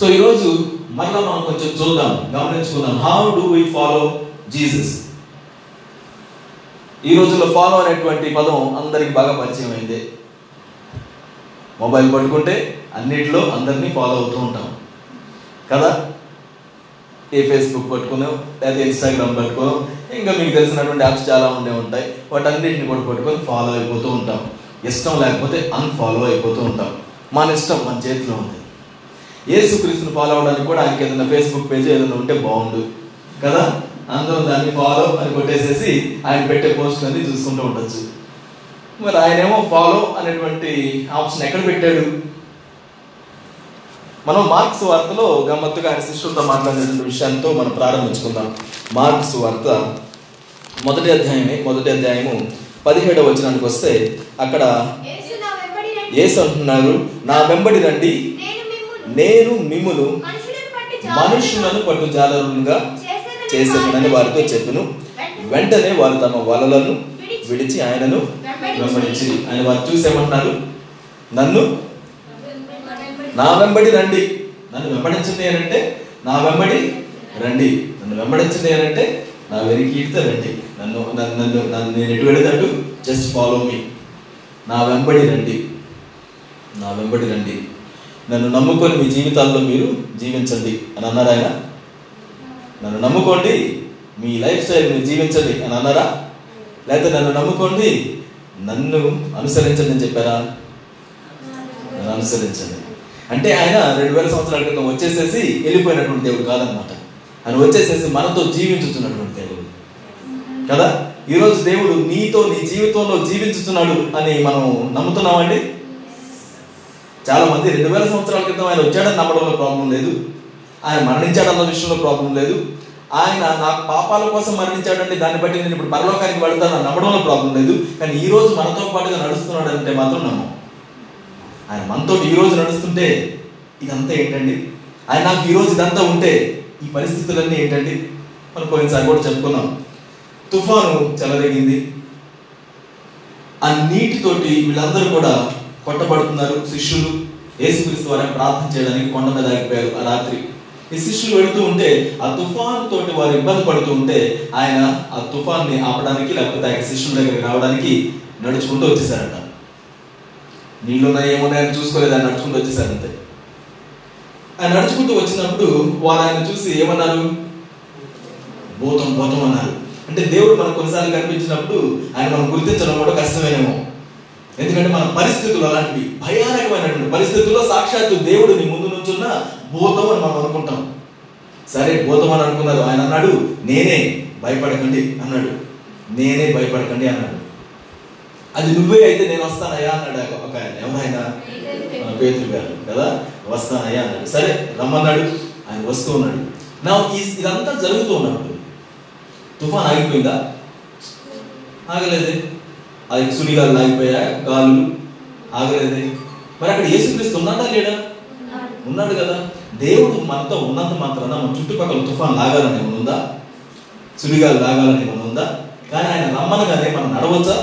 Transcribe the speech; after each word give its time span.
So 0.00 0.08
ఈరోజు 0.08 0.66
మళ్ళీ 0.90 1.14
మనం 1.14 1.44
కొంచెం 1.46 1.88
చూద్దాం 1.88 2.34
గమనించుకుందాం. 2.34 2.98
How 2.98 3.34
do 3.34 3.40
we 3.40 3.64
follow 3.64 4.20
Jesus 4.48 5.06
ఈ 7.06 7.16
రోజుల్లో 7.16 7.46
ఫాలో 7.46 7.78
అనేటువంటి 7.78 8.30
పదం 8.30 8.76
అందరికి 8.76 9.10
బాగా 9.10 9.32
పరిచయం 9.32 9.72
అయింది. 9.72 10.12
మొబైల్ 11.80 12.14
పట్టుకుంటే 12.14 12.84
అన్నిటిలో 12.94 13.40
అందరినీ 13.40 13.92
ఫాలో 13.92 14.12
అవుతూ 14.12 14.38
ఉంటాం. 14.38 14.76
కదా? 15.70 16.10
ఏ 17.34 17.48
ఫేస్బుక్ 17.48 17.92
పట్టుకున్నాం 17.92 18.44
లేదా 18.62 18.80
ఇన్స్టాగ్రామ్ 18.80 19.36
పట్టుకున్నాం 19.36 19.88
ఇంకా 20.18 20.32
మీకు 20.32 20.50
తెలిసినటువంటి 20.50 21.04
యాప్స్ 21.04 21.30
చాలా 21.30 21.48
ఉండే 21.48 21.70
ఉంటాయి. 21.70 22.14
వాటన్నిటిని 22.32 22.86
కూడా 22.86 23.00
పట్టుకొని 23.00 23.36
ఫాలో 23.36 23.72
అయిపోతూ 23.72 24.08
ఉంటాం. 24.08 24.50
ఇష్టం 24.84 25.20
లేకపోతే 25.20 25.70
అన్ఫాలో 25.74 26.24
అయిపోతూ 26.24 26.60
ఉంటాం. 26.62 26.96
మన 27.32 27.50
ఇష్టం 27.50 27.80
మన 27.84 28.08
చేతిలో 28.08 28.36
ఉంది. 28.36 28.59
యేసుక్రీస్తుని 29.48 30.10
ఫాలో 30.10 30.34
అవడానికి 30.34 30.64
కూడా 30.64 30.82
ఆయనకి 30.82 31.04
ఏదైనా 31.04 31.28
ఫేస్బుక్ 31.28 31.70
పేజ్ 31.70 31.88
ఏదైనా 31.88 32.16
ఉంటే 32.16 32.34
బాగుండు. 32.34 32.86
కదా? 33.46 33.82
అందరూ 34.10 34.34
దాన్ని 34.34 34.70
ఫాలో 34.70 35.18
అని 35.20 35.34
కొట్టేసేసి 35.34 36.18
ఆయన 36.26 36.46
పెట్టే 36.46 36.72
పోస్ట్ 36.72 37.04
అన్ని 37.04 37.32
చూసుకుంటూ 37.32 37.62
ఉండొచ్చు. 37.62 38.20
మరి 39.06 39.18
ఆయనేమో 39.18 39.68
ఫాలో 39.70 40.16
అనేటువంటి 40.18 41.08
ఆప్షన్ 41.12 41.42
ఎక్కడ 41.42 41.66
పెట్టాడు? 41.66 42.30
మనం 44.28 44.48
మార్క్స్ 44.48 44.82
వార్తలో 44.82 45.46
గమ్మత్తుగా 45.50 45.90
ఆయన 45.90 46.00
శిష్యులతో 46.00 46.42
మాట్లాడినటువంటి 46.42 47.02
విషయంతో 47.02 47.52
మనం 47.52 47.68
ప్రారంభించుకుందాం. 47.68 48.54
మార్క్స్ 48.92 49.36
వార్త 49.36 49.96
మొదటి 50.84 51.10
అధ్యాయమే 51.10 51.62
మొదటి 51.66 51.90
అధ్యాయము 51.90 52.50
పదిహేడవ 52.86 53.22
వచనానికి 53.22 53.64
వస్తే 53.64 54.20
అక్కడ. 54.40 54.62
యేసు 56.14 56.40
అంటున్నారు 56.40 57.08
నా 57.24 57.42
వెంబడి 57.42 57.78
రండి. 57.80 58.39
నేను 59.16 59.50
మిమ్మును 59.58 60.02
మనుషులను 60.02 60.70
పట్టి 60.76 61.08
మనుషులను 61.08 61.82
పట్టు 61.82 62.12
జాలరులుగా 62.12 62.98
చేసేదనని 63.54 64.08
వారితో 64.08 64.40
చెప్పెను. 64.40 64.94
వెంటనే 65.38 65.92
వారు 65.92 66.12
తమ 66.12 66.36
వలలను 66.36 67.04
విడిచి 67.50 67.80
ఆయనను 67.80 68.18
వెంబడించి 68.80 69.46
ఆయన 69.50 69.68
వారు 69.68 69.96
చూసేమంటున్నారు? 69.96 70.62
నన్ను? 71.34 71.78
నా 73.34 73.58
వెంబడి 73.58 73.90
రండి. 73.90 74.40
నన్ను 74.74 74.88
వెంబడించండి 74.88 75.48
అని 75.48 75.56
అంటే 75.56 76.00
నా 76.24 76.38
వెంబడి 76.38 76.92
రండి. 77.44 77.88
నన్ను 78.02 78.16
వెంబడించండి 78.16 78.72
అని 78.72 78.86
అంటే 78.86 79.26
నా 79.50 79.58
వెరికీడితే 79.58 80.18
రండి. 80.18 80.82
నన్ను 80.82 81.12
నన్ను 81.14 81.78
నన్ను 81.78 81.98
నేను 81.98 82.12
ఎటు 82.12 82.26
వెళితే 82.26 82.82
జస్ట్ 83.04 83.34
ఫాలో 83.34 83.58
మీ. 83.58 83.82
నా 84.68 84.82
వెంబడి 84.82 85.18
రండి. 85.18 85.64
నా 86.76 86.92
వెంబడి 86.92 87.22
రండి. 87.22 87.62
నన్ను 88.30 88.48
నమ్ముకొని 88.48 88.96
మీ 88.96 89.10
జీవితాల్లో 89.10 89.60
మీరు 89.60 90.18
జీవించండి 90.18 90.78
అని 90.98 91.06
అన్నారు 91.06 91.28
ఆయన? 91.28 91.60
నన్ను 92.84 93.00
నమ్ముకోండి 93.00 93.82
మీ 94.24 94.38
లైఫ్ 94.38 94.64
స్టైల్ 94.64 94.92
మీరు 94.92 95.04
జీవించండి 95.04 95.64
అని 95.64 95.74
అన్నారా? 95.74 96.28
లేకపోతే 96.88 97.14
నన్ను 97.14 97.32
నమ్ముకోండి 97.32 98.18
నన్ను 98.64 98.98
అనుసరించండి 99.40 99.90
అని 99.90 100.02
చెప్పారా? 100.02 100.46
నన్ను 101.98 102.12
అనుసరించండి. 102.12 102.74
అంటే 103.30 103.52
ఆయన 103.52 103.98
రెండు 103.98 104.18
వేల 104.18 104.28
సంవత్సరాల 104.28 104.62
క్రితం 104.62 104.88
వచ్చేసేసి 104.88 105.62
వెళ్ళిపోయినటువంటి 105.62 106.24
దేవుడు 106.24 106.42
కాదనమాట 106.42 106.92
ఆయన 107.48 107.56
వచ్చేసేసి 107.56 108.12
మనతో 108.12 108.52
జీవించుతున్నటువంటి 108.52 109.40
దేవుడు. 109.40 109.60
కదా? 110.72 111.12
ఈరోజు 111.28 111.62
దేవుడు 111.62 111.92
నీతో 111.92 112.48
నీ 112.48 112.66
జీవితంలో 112.66 113.26
జీవించుతున్నాడు 113.26 114.16
అని 114.16 114.44
మనం 114.44 114.90
నమ్ముతున్నామండి? 114.94 115.79
చాలా 117.28 117.44
మంది 117.44 117.70
రెండు 117.70 117.88
వేల 117.94 118.10
సంవత్సరాల 118.10 118.42
క్రితం 118.42 118.66
ఆయన 118.66 118.78
వచ్చాడని 118.78 119.16
నమ్మడంలో 119.16 119.56
ప్రాబ్లం 119.56 119.92
లేదు. 119.92 120.28
ఆయన 120.84 121.02
మరణించాడన్న 121.08 121.60
విషయంలో 121.60 121.96
ప్రాబ్లం 121.96 122.34
లేదు. 122.34 122.66
ఆయన 123.14 123.40
నా 123.40 123.86
పాపాల 123.88 124.28
కోసం 124.28 124.56
మరణించాడండి 124.56 125.16
దాన్ని 125.16 125.42
బట్టి 125.42 125.58
నేను 125.58 125.74
ఇప్పుడు 125.74 125.90
పరలోకానికి 125.90 126.44
వెళ్తాను 126.44 126.84
నమ్మడంలో 126.84 127.18
ప్రాబ్లం 127.18 127.54
లేదు. 127.54 127.86
కానీ 128.00 128.18
ఈ 128.18 128.28
రోజు 128.28 128.54
మనతో 128.54 128.92
పాటుగా 128.94 129.26
నడుస్తున్నాడు 129.26 129.68
అంటే 129.68 129.94
మాత్రం 129.94 130.20
నమ్మం. 130.20 130.54
ఆయన 131.70 131.86
మనతో 131.86 132.22
ఈ 132.22 132.34
రోజు 132.34 132.54
నడుస్తుంటే 132.54 133.38
ఇదంతా 133.82 134.14
ఏంటండి? 134.14 134.68
ఆయన 135.10 135.22
నాకు 135.22 135.50
ఈ 135.50 135.52
రోజు 135.52 135.70
ఇదంతా 135.70 136.02
ఉంటే 136.02 136.64
ఈ 136.82 136.86
పరిస్థితులన్నీ 136.86 137.56
ఏంటండి? 137.56 138.08
మనం 138.56 138.66
పోయినసారి 138.66 139.06
కూడా 139.06 139.20
చెప్పుకున్నాం. 139.20 139.84
తుఫాను 140.52 141.18
చెలరేగింది. 141.22 141.94
ఆ 143.64 143.88
నీటితోటి 143.92 144.48
వీళ్ళందరూ 144.48 145.14
కూడా 145.14 145.52
కొట్టబడుతున్నారు 145.90 146.66
శిష్యులు 146.72 147.10
యేసుక్రీస్తు 147.62 148.08
వారిని 148.08 148.32
ప్రార్థన 148.32 148.78
చేయడానికి 148.78 149.10
కొండ 149.12 149.26
మీద 149.26 149.46
ఆగిపోయారు 149.46 149.96
ఆ 150.00 150.12
రాత్రి. 150.12 150.38
ఈ 150.96 151.00
శిష్యులు 151.00 151.36
వెళుతూ 151.36 151.62
ఉంటే 151.62 152.18
ఆ 152.22 152.36
తుఫాను 152.36 152.88
తోటి 152.88 153.12
వారు 153.12 153.38
ఇబ్బంది 153.38 153.64
పడుతూ 153.64 153.92
ఉంటే 153.92 154.48
ఆయన 154.54 154.78
ఆ 155.12 155.18
తుఫాన్ని 155.32 155.80
ఆపడానికి 155.80 156.32
లేకపోతే 156.34 156.66
ఆయన 156.66 156.84
శిష్యుల 156.84 157.18
దగ్గరికి 157.18 157.42
రావడానికి 157.42 158.12
నడుచుకుంటూ 158.42 158.86
వచ్చేసారంట 158.86 159.36
నీళ్ళున్నాయి 160.84 161.34
ఏమున్నాయని 161.34 161.78
చూసుకోలేదు 161.78 162.14
ఆయన 162.14 162.22
నడుచుకుంటూ 162.22 162.58
వచ్చేసారంతే 162.58 163.10
ఆయన 164.62 164.80
నడుచుకుంటూ 164.80 165.14
వచ్చినప్పుడు 165.14 165.96
వారు 166.00 166.20
ఆయన 166.20 166.46
చూసి 166.46 166.82
ఏమన్నారు? 166.82 167.50
భూతం 168.80 169.14
భూతం 169.14 169.44
అన్నారు. 169.44 169.72
అంటే 170.08 170.24
దేవుడు 170.24 170.54
మనకు 170.54 170.74
కొన్నిసార్లు 170.74 171.16
కనిపించినప్పుడు 171.16 172.00
ఆయన 172.18 172.28
మనం 172.28 172.52
గుర్తించడం 172.52 172.98
కూడా 172.98 173.22
కష్టమేనేమో. 173.22 173.86
ఎందుకంటే 174.60 174.88
మన 174.88 175.14
పరిస్థితులు 175.18 175.64
అలాంటివి 175.66 176.08
భయానకమైనటువంటి 176.08 177.10
పరిస్థితుల్లో 177.10 177.68
సాక్షాత్తు 177.68 178.14
దేవుడు 178.14 178.52
నీ 178.52 178.64
ముందు 178.64 178.86
నుంచున్న 178.86 179.46
భూతం 179.72 180.10
అని 180.10 180.20
మనం 180.20 180.38
అనుకుంటాం. 180.38 180.94
సరే 181.68 182.06
భూతం 182.08 182.32
అని 182.32 182.42
అనుకున్నారు. 182.42 182.80
ఆయన 182.80 183.00
అన్నాడు 183.00 183.56
నేనే 183.64 184.26
భయపడకండి 184.42 185.20
అన్నాడు. 185.20 185.50
నేనే 186.20 186.52
భయపడకండి 186.52 187.08
అన్నాడు. 187.08 187.40
అది 188.56 188.78
నువ్వే 188.78 189.04
అయితే 189.04 189.28
నేను 189.28 189.44
వస్తానయ్యా 189.44 189.90
అన్నాడు 189.90 190.34
ఒక 190.34 190.56
ఆయన. 190.56 190.88
ఎవరైనా? 190.88 191.20
మన 192.06 192.16
పేతులు 192.16 192.46
గారు 192.46 192.94
కదా? 192.94 193.24
వస్తానయ్యా 193.48 194.02
అన్నాడు. 194.02 194.28
సరే 194.28 194.76
రమ్మన్నాడు. 194.80 195.20
ఆయన 195.70 195.86
వస్తూ 195.86 196.12
ఉన్నాడు. 196.12 196.60
నా 196.86 197.10
ఈ 197.16 197.20
ఇదంతా 197.40 197.78
జరుగుతూ 197.82 198.14
ఉన్నప్పుడు 198.14 198.52
తుఫాన్ 199.60 199.86
ఆగిపోయిందా? 199.86 200.52
ఆగలేదే. 201.90 202.42
అది 203.10 203.38
సుడిగాలు 203.38 203.72
లాగిపోయా 203.72 204.18
గాలు 204.20 204.86
ఆగలేదే 205.54 206.10
మరి 206.62 206.70
అక్కడ 206.70 206.86
యేసుక్రీస్తు 206.86 207.38
ఉన్నాడా 207.38 207.70
లేడా? 207.72 207.92
ఉన్నాడు 208.86 209.14
కదా. 209.14 209.48
దేవుడు 209.80 210.24
మనతో 210.24 210.56
ఉన్నంత 210.56 210.98
మాత్రాన 210.98 211.30
మన 211.30 211.56
చుట్టుపక్కల 211.58 212.00
తుఫాన్ 212.00 212.36
లాగాలని 212.36 212.82
ఏమైనా 212.82 212.98
ఉందా? 212.98 213.34
సుడిగాలు 214.22 214.58
లాగాలని 214.58 215.02
ఏమైనా 215.02 215.22
ఉందా? 215.22 215.58
కానీ 215.92 216.08
ఆయన 216.08 216.36
రమ్మనగానే 216.38 216.96
మనం 216.96 217.14
నడవచ్చా? 217.14 217.56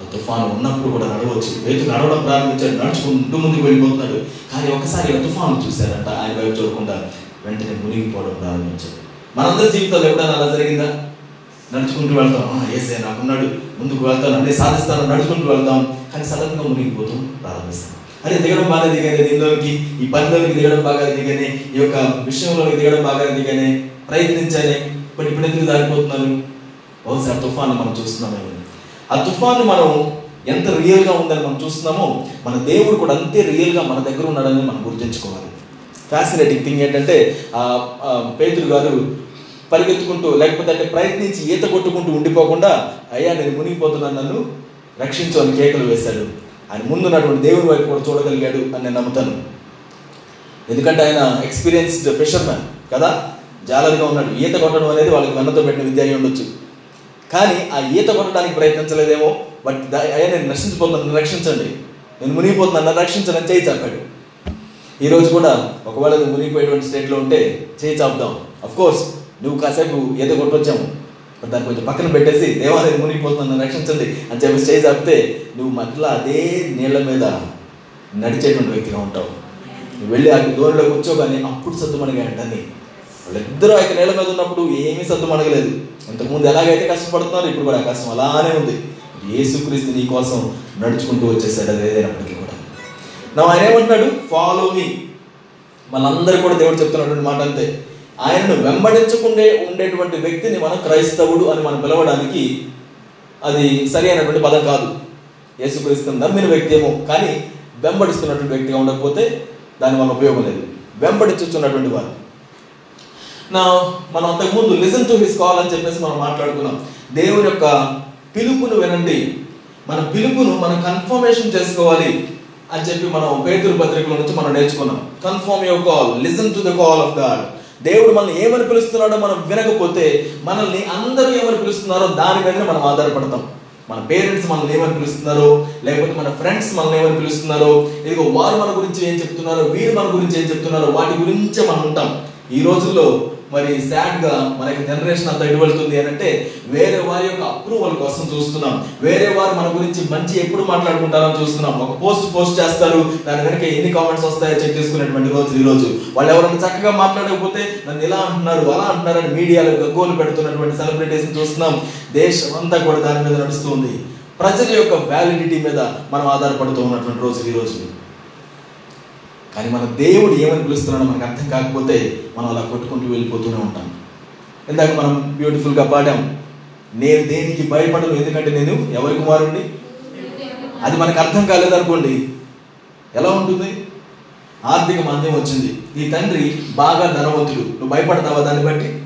ఆ 0.00 0.04
తుఫాను 0.12 0.46
ఉన్నప్పుడు 0.46 0.92
కూడా 0.92 1.04
నడవచ్చు. 1.06 1.66
రైతు 1.66 1.90
నడవడం 1.90 2.22
ప్రారంభించాడు 2.22 2.84
నడుచుకుంటూ 2.84 3.36
ముందుకు 3.36 3.62
వెళ్ళిపోతున్నాడు. 3.62 4.24
కానీ 4.52 4.72
ఒకసారి 4.72 5.18
ఆ 5.18 5.22
తుఫాను 5.22 5.62
చూశారంట 5.66 6.08
ఆయన 6.08 6.44
వైపు 6.44 6.60
చూడకుండా 6.60 7.10
వెంటనే 7.46 7.70
మునిగిపోవడం 7.84 8.34
ప్రారంభించాడు. 8.40 9.06
మనందరి 9.36 9.78
జీవితంలో 9.78 10.08
ఎప్పుడైనా 10.08 10.32
అలా 10.32 10.56
జరిగిందా? 10.56 11.10
నడుచుకుంటూ 11.74 12.14
వెళ్తాం. 12.20 12.46
ఏసే 12.76 12.96
నాకున్నాడు 13.06 13.46
ముందుకు 13.78 14.02
వెళ్తాను. 14.08 14.34
అన్నీ 14.36 14.52
సాధిస్తాను. 14.52 15.02
నడుచుకుంటూ 15.12 15.46
వెళ్తాం. 15.54 15.80
కానీ 16.12 16.24
సడన్గా 16.24 16.62
మునిగిపోతాం 16.68 17.20
ప్రారంభిస్తాం. 17.42 17.92
అరే 18.24 18.36
దిగడం 18.38 18.70
బాగా 18.70 18.92
దిగానే 18.92 19.16
దీనిలోకి. 19.16 19.72
ఈ 20.02 20.06
పనిలోకి 20.06 20.52
దిగడం 20.52 20.82
బాగా 20.82 21.04
దిగానే. 21.10 21.48
ఈ 21.74 21.78
యొక్క 21.82 21.96
విషయంలోకి 22.24 22.76
దిగడం 22.76 23.02
బాగా 23.02 23.24
దిగానే. 23.24 23.68
ప్రయత్నించానే 24.10 24.76
బట్ 25.18 25.26
ఇప్పుడు 25.26 25.46
ఎందుకు 25.46 25.66
దారిపోతున్నాను 25.66 26.42
బహుశా 27.06 27.32
ఆ 27.34 27.38
తుఫాను 27.40 27.72
మనం 27.72 27.96
చూస్తున్నామేమో 28.00 28.52
ఆ 29.12 29.16
తుఫాను 29.24 29.64
మనం 29.64 29.90
ఎంత 30.54 30.68
రియల్గా 30.82 31.12
ఉందని 31.12 31.46
మనం 31.46 31.60
చూస్తున్నామో 31.64 32.06
మన 32.46 32.54
దేవుడు 32.54 32.96
కూడా 32.96 33.14
అంతే 33.14 33.40
రియల్గా 33.42 33.82
మన 33.82 33.98
దగ్గర 34.08 34.26
ఉన్నాడని 34.26 34.62
మనం 34.62 34.82
గుర్తుంచుకోవాలి. 34.86 35.50
ఫ్యాసినేటింగ్ 36.08 36.64
థింగ్ 36.64 36.80
ఏంటంటే 36.80 37.16
పేదలు 38.40 38.66
గారు 38.74 39.25
పరిగెత్తుకుంటూ 39.72 40.36
లేకపోతే 40.36 40.70
అంటే 40.72 40.84
ప్రయత్నించి 40.84 41.54
ఈత 41.54 41.64
కొట్టుకుంటూ 41.64 42.12
ఉండిపోకుండా 42.12 42.94
అయ్యా 43.12 43.32
నేను 43.32 43.58
మునిగిపోతున్నాను 43.58 44.16
నన్ను 44.16 44.52
రక్షించు 45.00 45.40
అని 45.40 45.56
కేకలు 45.56 45.84
వేశాడు. 45.84 46.46
ఆయన 46.72 46.82
ముందున్నటువంటి 46.86 47.42
దేవుని 47.42 47.70
వైపు 47.70 47.82
కూడా 47.82 48.00
చూడగలిగాడు 48.10 48.56
అని 48.56 48.84
నేను 48.84 48.90
నమ్ముతాను. 48.90 49.42
ఎందుకంటే 50.70 51.02
ఆయన 51.02 51.40
ఎక్స్పీరియన్స్డ్ 51.44 52.18
ఫిషర్మ్యాన్ 52.18 52.92
కదా? 52.92 53.28
జాలరిగా 53.68 54.04
ఉన్నాడు. 54.04 54.34
ఈత 54.34 54.56
కొట్టడం 54.56 54.88
అనేది 54.88 55.10
వాళ్ళకి 55.10 55.36
వెన్నతో 55.36 55.62
పెట్టిన 55.62 55.84
విద్య 55.84 56.02
అయి 56.02 56.14
ఉండొచ్చు. 56.14 56.44
కానీ 57.32 57.68
ఆ 57.72 57.90
ఈత 57.96 58.08
కొట్టడానికి 58.08 58.54
ప్రయత్నించలేదేమో? 58.54 59.36
బట్ 59.66 59.94
అయ్యా 59.94 60.36
నేను 60.36 60.52
నశించిపోతున్నాను 60.52 61.16
రక్షించండి. 61.16 61.64
నేను 62.20 62.34
మునిగిపోతున్నాను 62.34 62.86
నన్ను 62.86 63.02
రక్షించని 63.02 63.52
చేయి 63.52 63.68
చాపాడు. 63.68 64.16
ఈరోజు 65.04 65.28
కూడా 65.28 65.74
ఒకవేళ 65.86 66.14
నువ్వు 66.14 66.32
మునిగిపోయేటువంటి 66.32 66.86
స్టేట్లో 66.86 67.18
ఉంటే 67.18 67.66
చేయి 67.84 67.96
చాపుదాం. 67.96 68.38
అఫ్కోర్స్ 68.64 69.04
నువ్వు 69.42 69.58
కాసేపు 69.58 70.14
ఏదో 70.20 70.34
కొట్టొచ్చాము. 70.36 71.06
దాన్ని 71.46 71.68
కొంచెం 71.68 71.84
పక్కన 71.84 72.06
పెట్టేసి 72.06 72.54
దేవాలయం 72.54 73.00
మునిగిపోతున్నాను 73.00 73.50
నన్ను 73.50 73.64
రక్షించండి 73.64 74.04
అని 74.04 74.40
చెప్పి 74.40 74.62
చేయి 74.62 74.88
ఆపితే 74.88 75.46
నువ్వు 75.56 75.72
మళ్ళీ 75.74 76.04
అదే 76.04 76.68
నీళ్ళ 76.76 76.98
మీద 76.98 77.24
నడిచేటువంటి 78.16 78.70
వ్యక్తిగా 78.70 78.98
ఉంటావు. 78.98 79.28
నువ్వు 79.98 80.12
వెళ్ళి 80.12 80.30
ఆ 80.30 80.38
దోణిలో 80.38 80.84
కూర్చోగానే 80.84 81.42
అప్పుడు 81.42 81.76
సద్దుమణిగాయంట 81.76 82.40
అన్ని 82.40 82.56
వాళ్ళిద్దరూ 83.26 83.72
ఆయన 83.76 83.98
నేల 83.98 84.10
మీద 84.10 84.28
ఉన్నప్పుడు 84.28 84.70
ఏమీ 84.70 85.04
సద్దుమణగలేదు 85.04 85.80
ఇంతకుముందు 86.10 86.46
ఎలాగైతే 86.46 86.88
కష్టపడుతున్నారు 86.88 87.46
ఇప్పుడు 87.46 87.64
కూడా 87.64 87.78
కష్టం 87.78 88.10
అలానే 88.10 88.58
ఉంది. 88.58 88.84
యేసుక్రీస్తు 89.36 89.90
నీ 89.90 90.06
కోసం 90.06 90.56
నడుచుకుంటూ 90.78 91.26
వచ్చేసాడు 91.26 91.70
అది 91.70 91.90
ఏదైనప్పటికీ 91.90 92.34
కూడా. 92.34 92.52
నా 93.36 93.42
ఆయన 93.42 93.72
ఏమంటున్నాడు? 93.72 94.10
ఫాలో 94.30 94.70
మీ 94.74 94.98
మనందరూ 95.92 96.42
కూడా 96.42 96.54
దేవుడు 96.54 96.76
చెప్తున్నటువంటి 96.76 97.24
మాట 97.24 97.40
అంతే. 97.40 97.84
ఆయనను 98.20 98.62
వెంబడించకుండే 98.62 99.68
ఉండేటువంటి 99.70 100.16
వ్యక్తిని 100.16 100.58
మనం 100.58 100.76
క్రైస్తవుడు 100.76 101.44
అని 101.44 101.62
మనం 101.62 101.80
పిలవడానికి 101.80 102.68
అది 103.44 103.88
సరి 103.88 104.10
అయినటువంటి 104.10 104.40
పదం 104.40 104.64
కాదు. 104.64 104.94
యేసుక్రీస్తుని 105.60 106.18
నమ్మిన 106.18 106.46
వ్యక్తి 106.46 106.76
ఏమో 106.76 107.04
కానీ 107.04 107.50
వెంబడిస్తున్నటువంటి 107.78 108.54
వ్యక్తిగా 108.54 108.78
ఉండకపోతే 108.78 109.46
దాని 109.82 110.00
వల్ల 110.00 110.12
ఉపయోగం 110.12 110.42
లేదు. 110.42 110.62
వెంబడించుతున్నటువంటి 110.98 111.94
వారు. 111.94 112.26
నా 113.52 113.92
మనం 114.12 114.26
అంతకుముందు 114.26 114.84
లిసన్ 114.84 115.06
టు 115.06 115.12
హిస్ 115.12 115.38
కాల్ 115.38 115.58
అని 115.58 115.70
చెప్పేసి 115.70 116.02
మనం 116.02 116.18
మాట్లాడుకున్నాం. 116.18 116.84
దేవుని 117.12 117.44
యొక్క 117.44 117.96
పిలుపును 118.36 118.80
వినండి. 118.80 119.34
మన 119.88 120.00
పిలుపును 120.14 120.58
మనం 120.58 120.82
కన్ఫర్మేషన్ 120.82 121.60
చేసుకోవాలి 121.60 122.28
అని 122.72 122.82
చెప్పి 122.82 123.06
మనం 123.06 123.44
పేతురు 123.46 123.78
పత్రికల 123.78 124.12
నుంచి 124.12 124.36
మనం 124.36 124.52
నేర్చుకున్నాం. 124.52 125.10
Confirm 125.24 125.66
your 125.66 125.82
call 125.82 126.24
listen 126.24 126.54
to 126.54 126.60
the 126.60 126.76
call 126.76 127.00
of 127.00 127.18
God 127.18 127.55
దేవుడు 127.82 128.12
మనల్ని 128.14 128.44
ఏమని 128.44 128.64
పిలుస్తున్నాడో 128.64 129.16
మనం 129.16 129.44
వినకపోతే 129.46 130.30
మనల్ని 130.44 130.84
అందరూ 130.84 131.28
ఏమని 131.28 131.56
పిలుస్తున్నారో 131.56 132.06
దాని 132.06 132.44
మీద 132.46 132.68
మనం 132.68 132.82
ఆధారపడతాం. 132.82 133.50
మన 133.90 134.06
పేరెంట్స్ 134.10 134.50
మనల్ని 134.50 134.78
ఏమని 134.78 134.94
పిలుస్తున్నారో 134.94 135.66
లేకపోతే 135.84 136.12
మన 136.12 136.28
ఫ్రెండ్స్ 136.40 136.74
మనల్ని 136.74 136.98
ఏమని 136.98 137.20
పిలుస్తున్నారో 137.20 137.88
ఇదిగో 138.06 138.22
వారు 138.22 138.56
మన 138.56 138.74
గురించి 138.76 139.08
ఏం 139.08 139.14
చెప్తున్నారో 139.14 139.62
వీరు 139.62 139.94
మన 139.94 140.04
గురించి 140.04 140.42
ఏం 140.42 140.48
చెప్తున్నారో 140.48 140.86
వాటి 140.86 141.10
గురించే 141.10 141.68
మనం 141.68 141.82
ఉంటాం. 141.86 142.26
ఈ 142.52 142.62
రోజుల్లో 142.62 143.30
మరి 143.52 143.72
సాడ్గా 143.90 144.56
మనకి 144.60 144.80
జనరేషన్ 144.86 145.28
అంతా 145.28 145.44
ఇటువెళ్తుంది 145.46 145.98
అని 145.98 146.08
అంటే 146.08 146.52
వేరే 146.68 146.98
వారి 147.08 147.26
యొక్క 147.26 147.42
అప్రూవల్ 147.42 147.96
కోసం 147.96 148.24
చూస్తున్నాం. 148.32 148.74
వేరే 149.02 149.28
వారు 149.38 149.54
మన 149.54 149.68
గురించి 149.76 150.00
మంచి 150.10 150.40
ఎప్పుడు 150.40 150.62
మాట్లాడుకుంటారో 150.62 151.28
చూస్తున్నాం. 151.42 151.74
ఒక 151.84 152.02
పోస్ట్ 152.02 152.34
పోస్ట్ 152.34 152.60
చేస్తారు 152.60 153.00
దాని 153.26 153.44
వెనక 153.48 153.62
ఎన్ని 153.62 153.92
కామెంట్స్ 153.92 154.26
వస్తాయో 154.26 154.56
చెక్ 154.60 154.78
చేసుకునేటువంటి 154.78 155.34
రోజు 155.34 155.52
ఈ 155.60 155.62
రోజు. 155.62 155.88
వాళ్ళు 156.16 156.32
ఎవరైనా 156.34 156.60
చక్కగా 156.66 156.90
మాట్లాడకపోతే 156.90 157.62
నన్ను 157.88 158.04
ఇలా 158.04 158.16
అంటున్నారు 158.16 158.70
అలా 158.70 158.86
అంటున్నారు 158.92 159.34
మీడియాలో 159.34 159.70
గగ్గోలు 159.70 160.16
పెడుతున్నటువంటి 160.16 160.76
సెలబ్రిటీస్ 160.76 161.38
చూస్తున్నాం. 161.38 161.76
దేశం 162.12 162.58
అంతా 162.58 162.78
కూడా 162.78 162.98
దాని 162.98 163.28
మీద 163.28 163.40
నడుస్తుంది 163.42 163.92
ప్రజల 164.40 164.68
యొక్క 164.76 164.94
వ్యాలిడిటీ 164.94 165.58
మీద 165.68 165.78
మనం 166.12 166.26
ఆధారపడుతూ 166.28 166.82
ఉన్నటువంటి 166.82 167.22
రోజు 167.22 167.50
ఈ 167.50 167.54
రోజు. 167.58 167.78
కానీ 169.56 169.70
మన 169.70 169.84
దేవుడు 169.84 170.32
ఏమని 170.32 170.62
పిలుస్తున్నాడో 170.62 171.04
మనకు 171.04 171.24
అర్థం 171.24 171.50
కాకపోతే 171.50 172.20
మనం 172.38 172.48
అలా 172.48 172.60
కొట్టుకుంటూ 172.60 173.06
వెళ్ళిపోతూనే 173.06 173.54
ఉంటాం. 173.54 173.92
ఇందాక 174.68 174.92
మనం 174.92 175.34
బ్యూటిఫుల్గా 175.36 175.84
పాడాం 175.84 176.40
నేను 176.94 177.26
దేనికి 177.26 177.62
భయపడను? 177.62 178.14
ఎందుకంటే 178.14 178.50
నేను 178.50 178.92
ఎవరి 179.00 179.14
కుమారుణ్ణి? 179.14 179.60
అది 180.82 180.96
మనకు 180.96 181.20
అర్థం 181.20 181.46
కాలేదనుకోండి 181.46 182.28
ఎలా 183.14 183.30
ఉంటుంది? 183.30 183.86
ఆర్థిక 184.64 185.00
మాంద్యం 185.00 185.34
వచ్చింది. 185.34 185.78
నీ 185.96 186.10
తండ్రి 186.10 186.62
బాగా 186.74 187.12
ధనవంతుడు 187.12 187.60
నువ్వు 187.60 187.88
భయపడతావా 187.88 188.40
దాన్ని 188.40 188.64
బట్టి? 188.64 189.02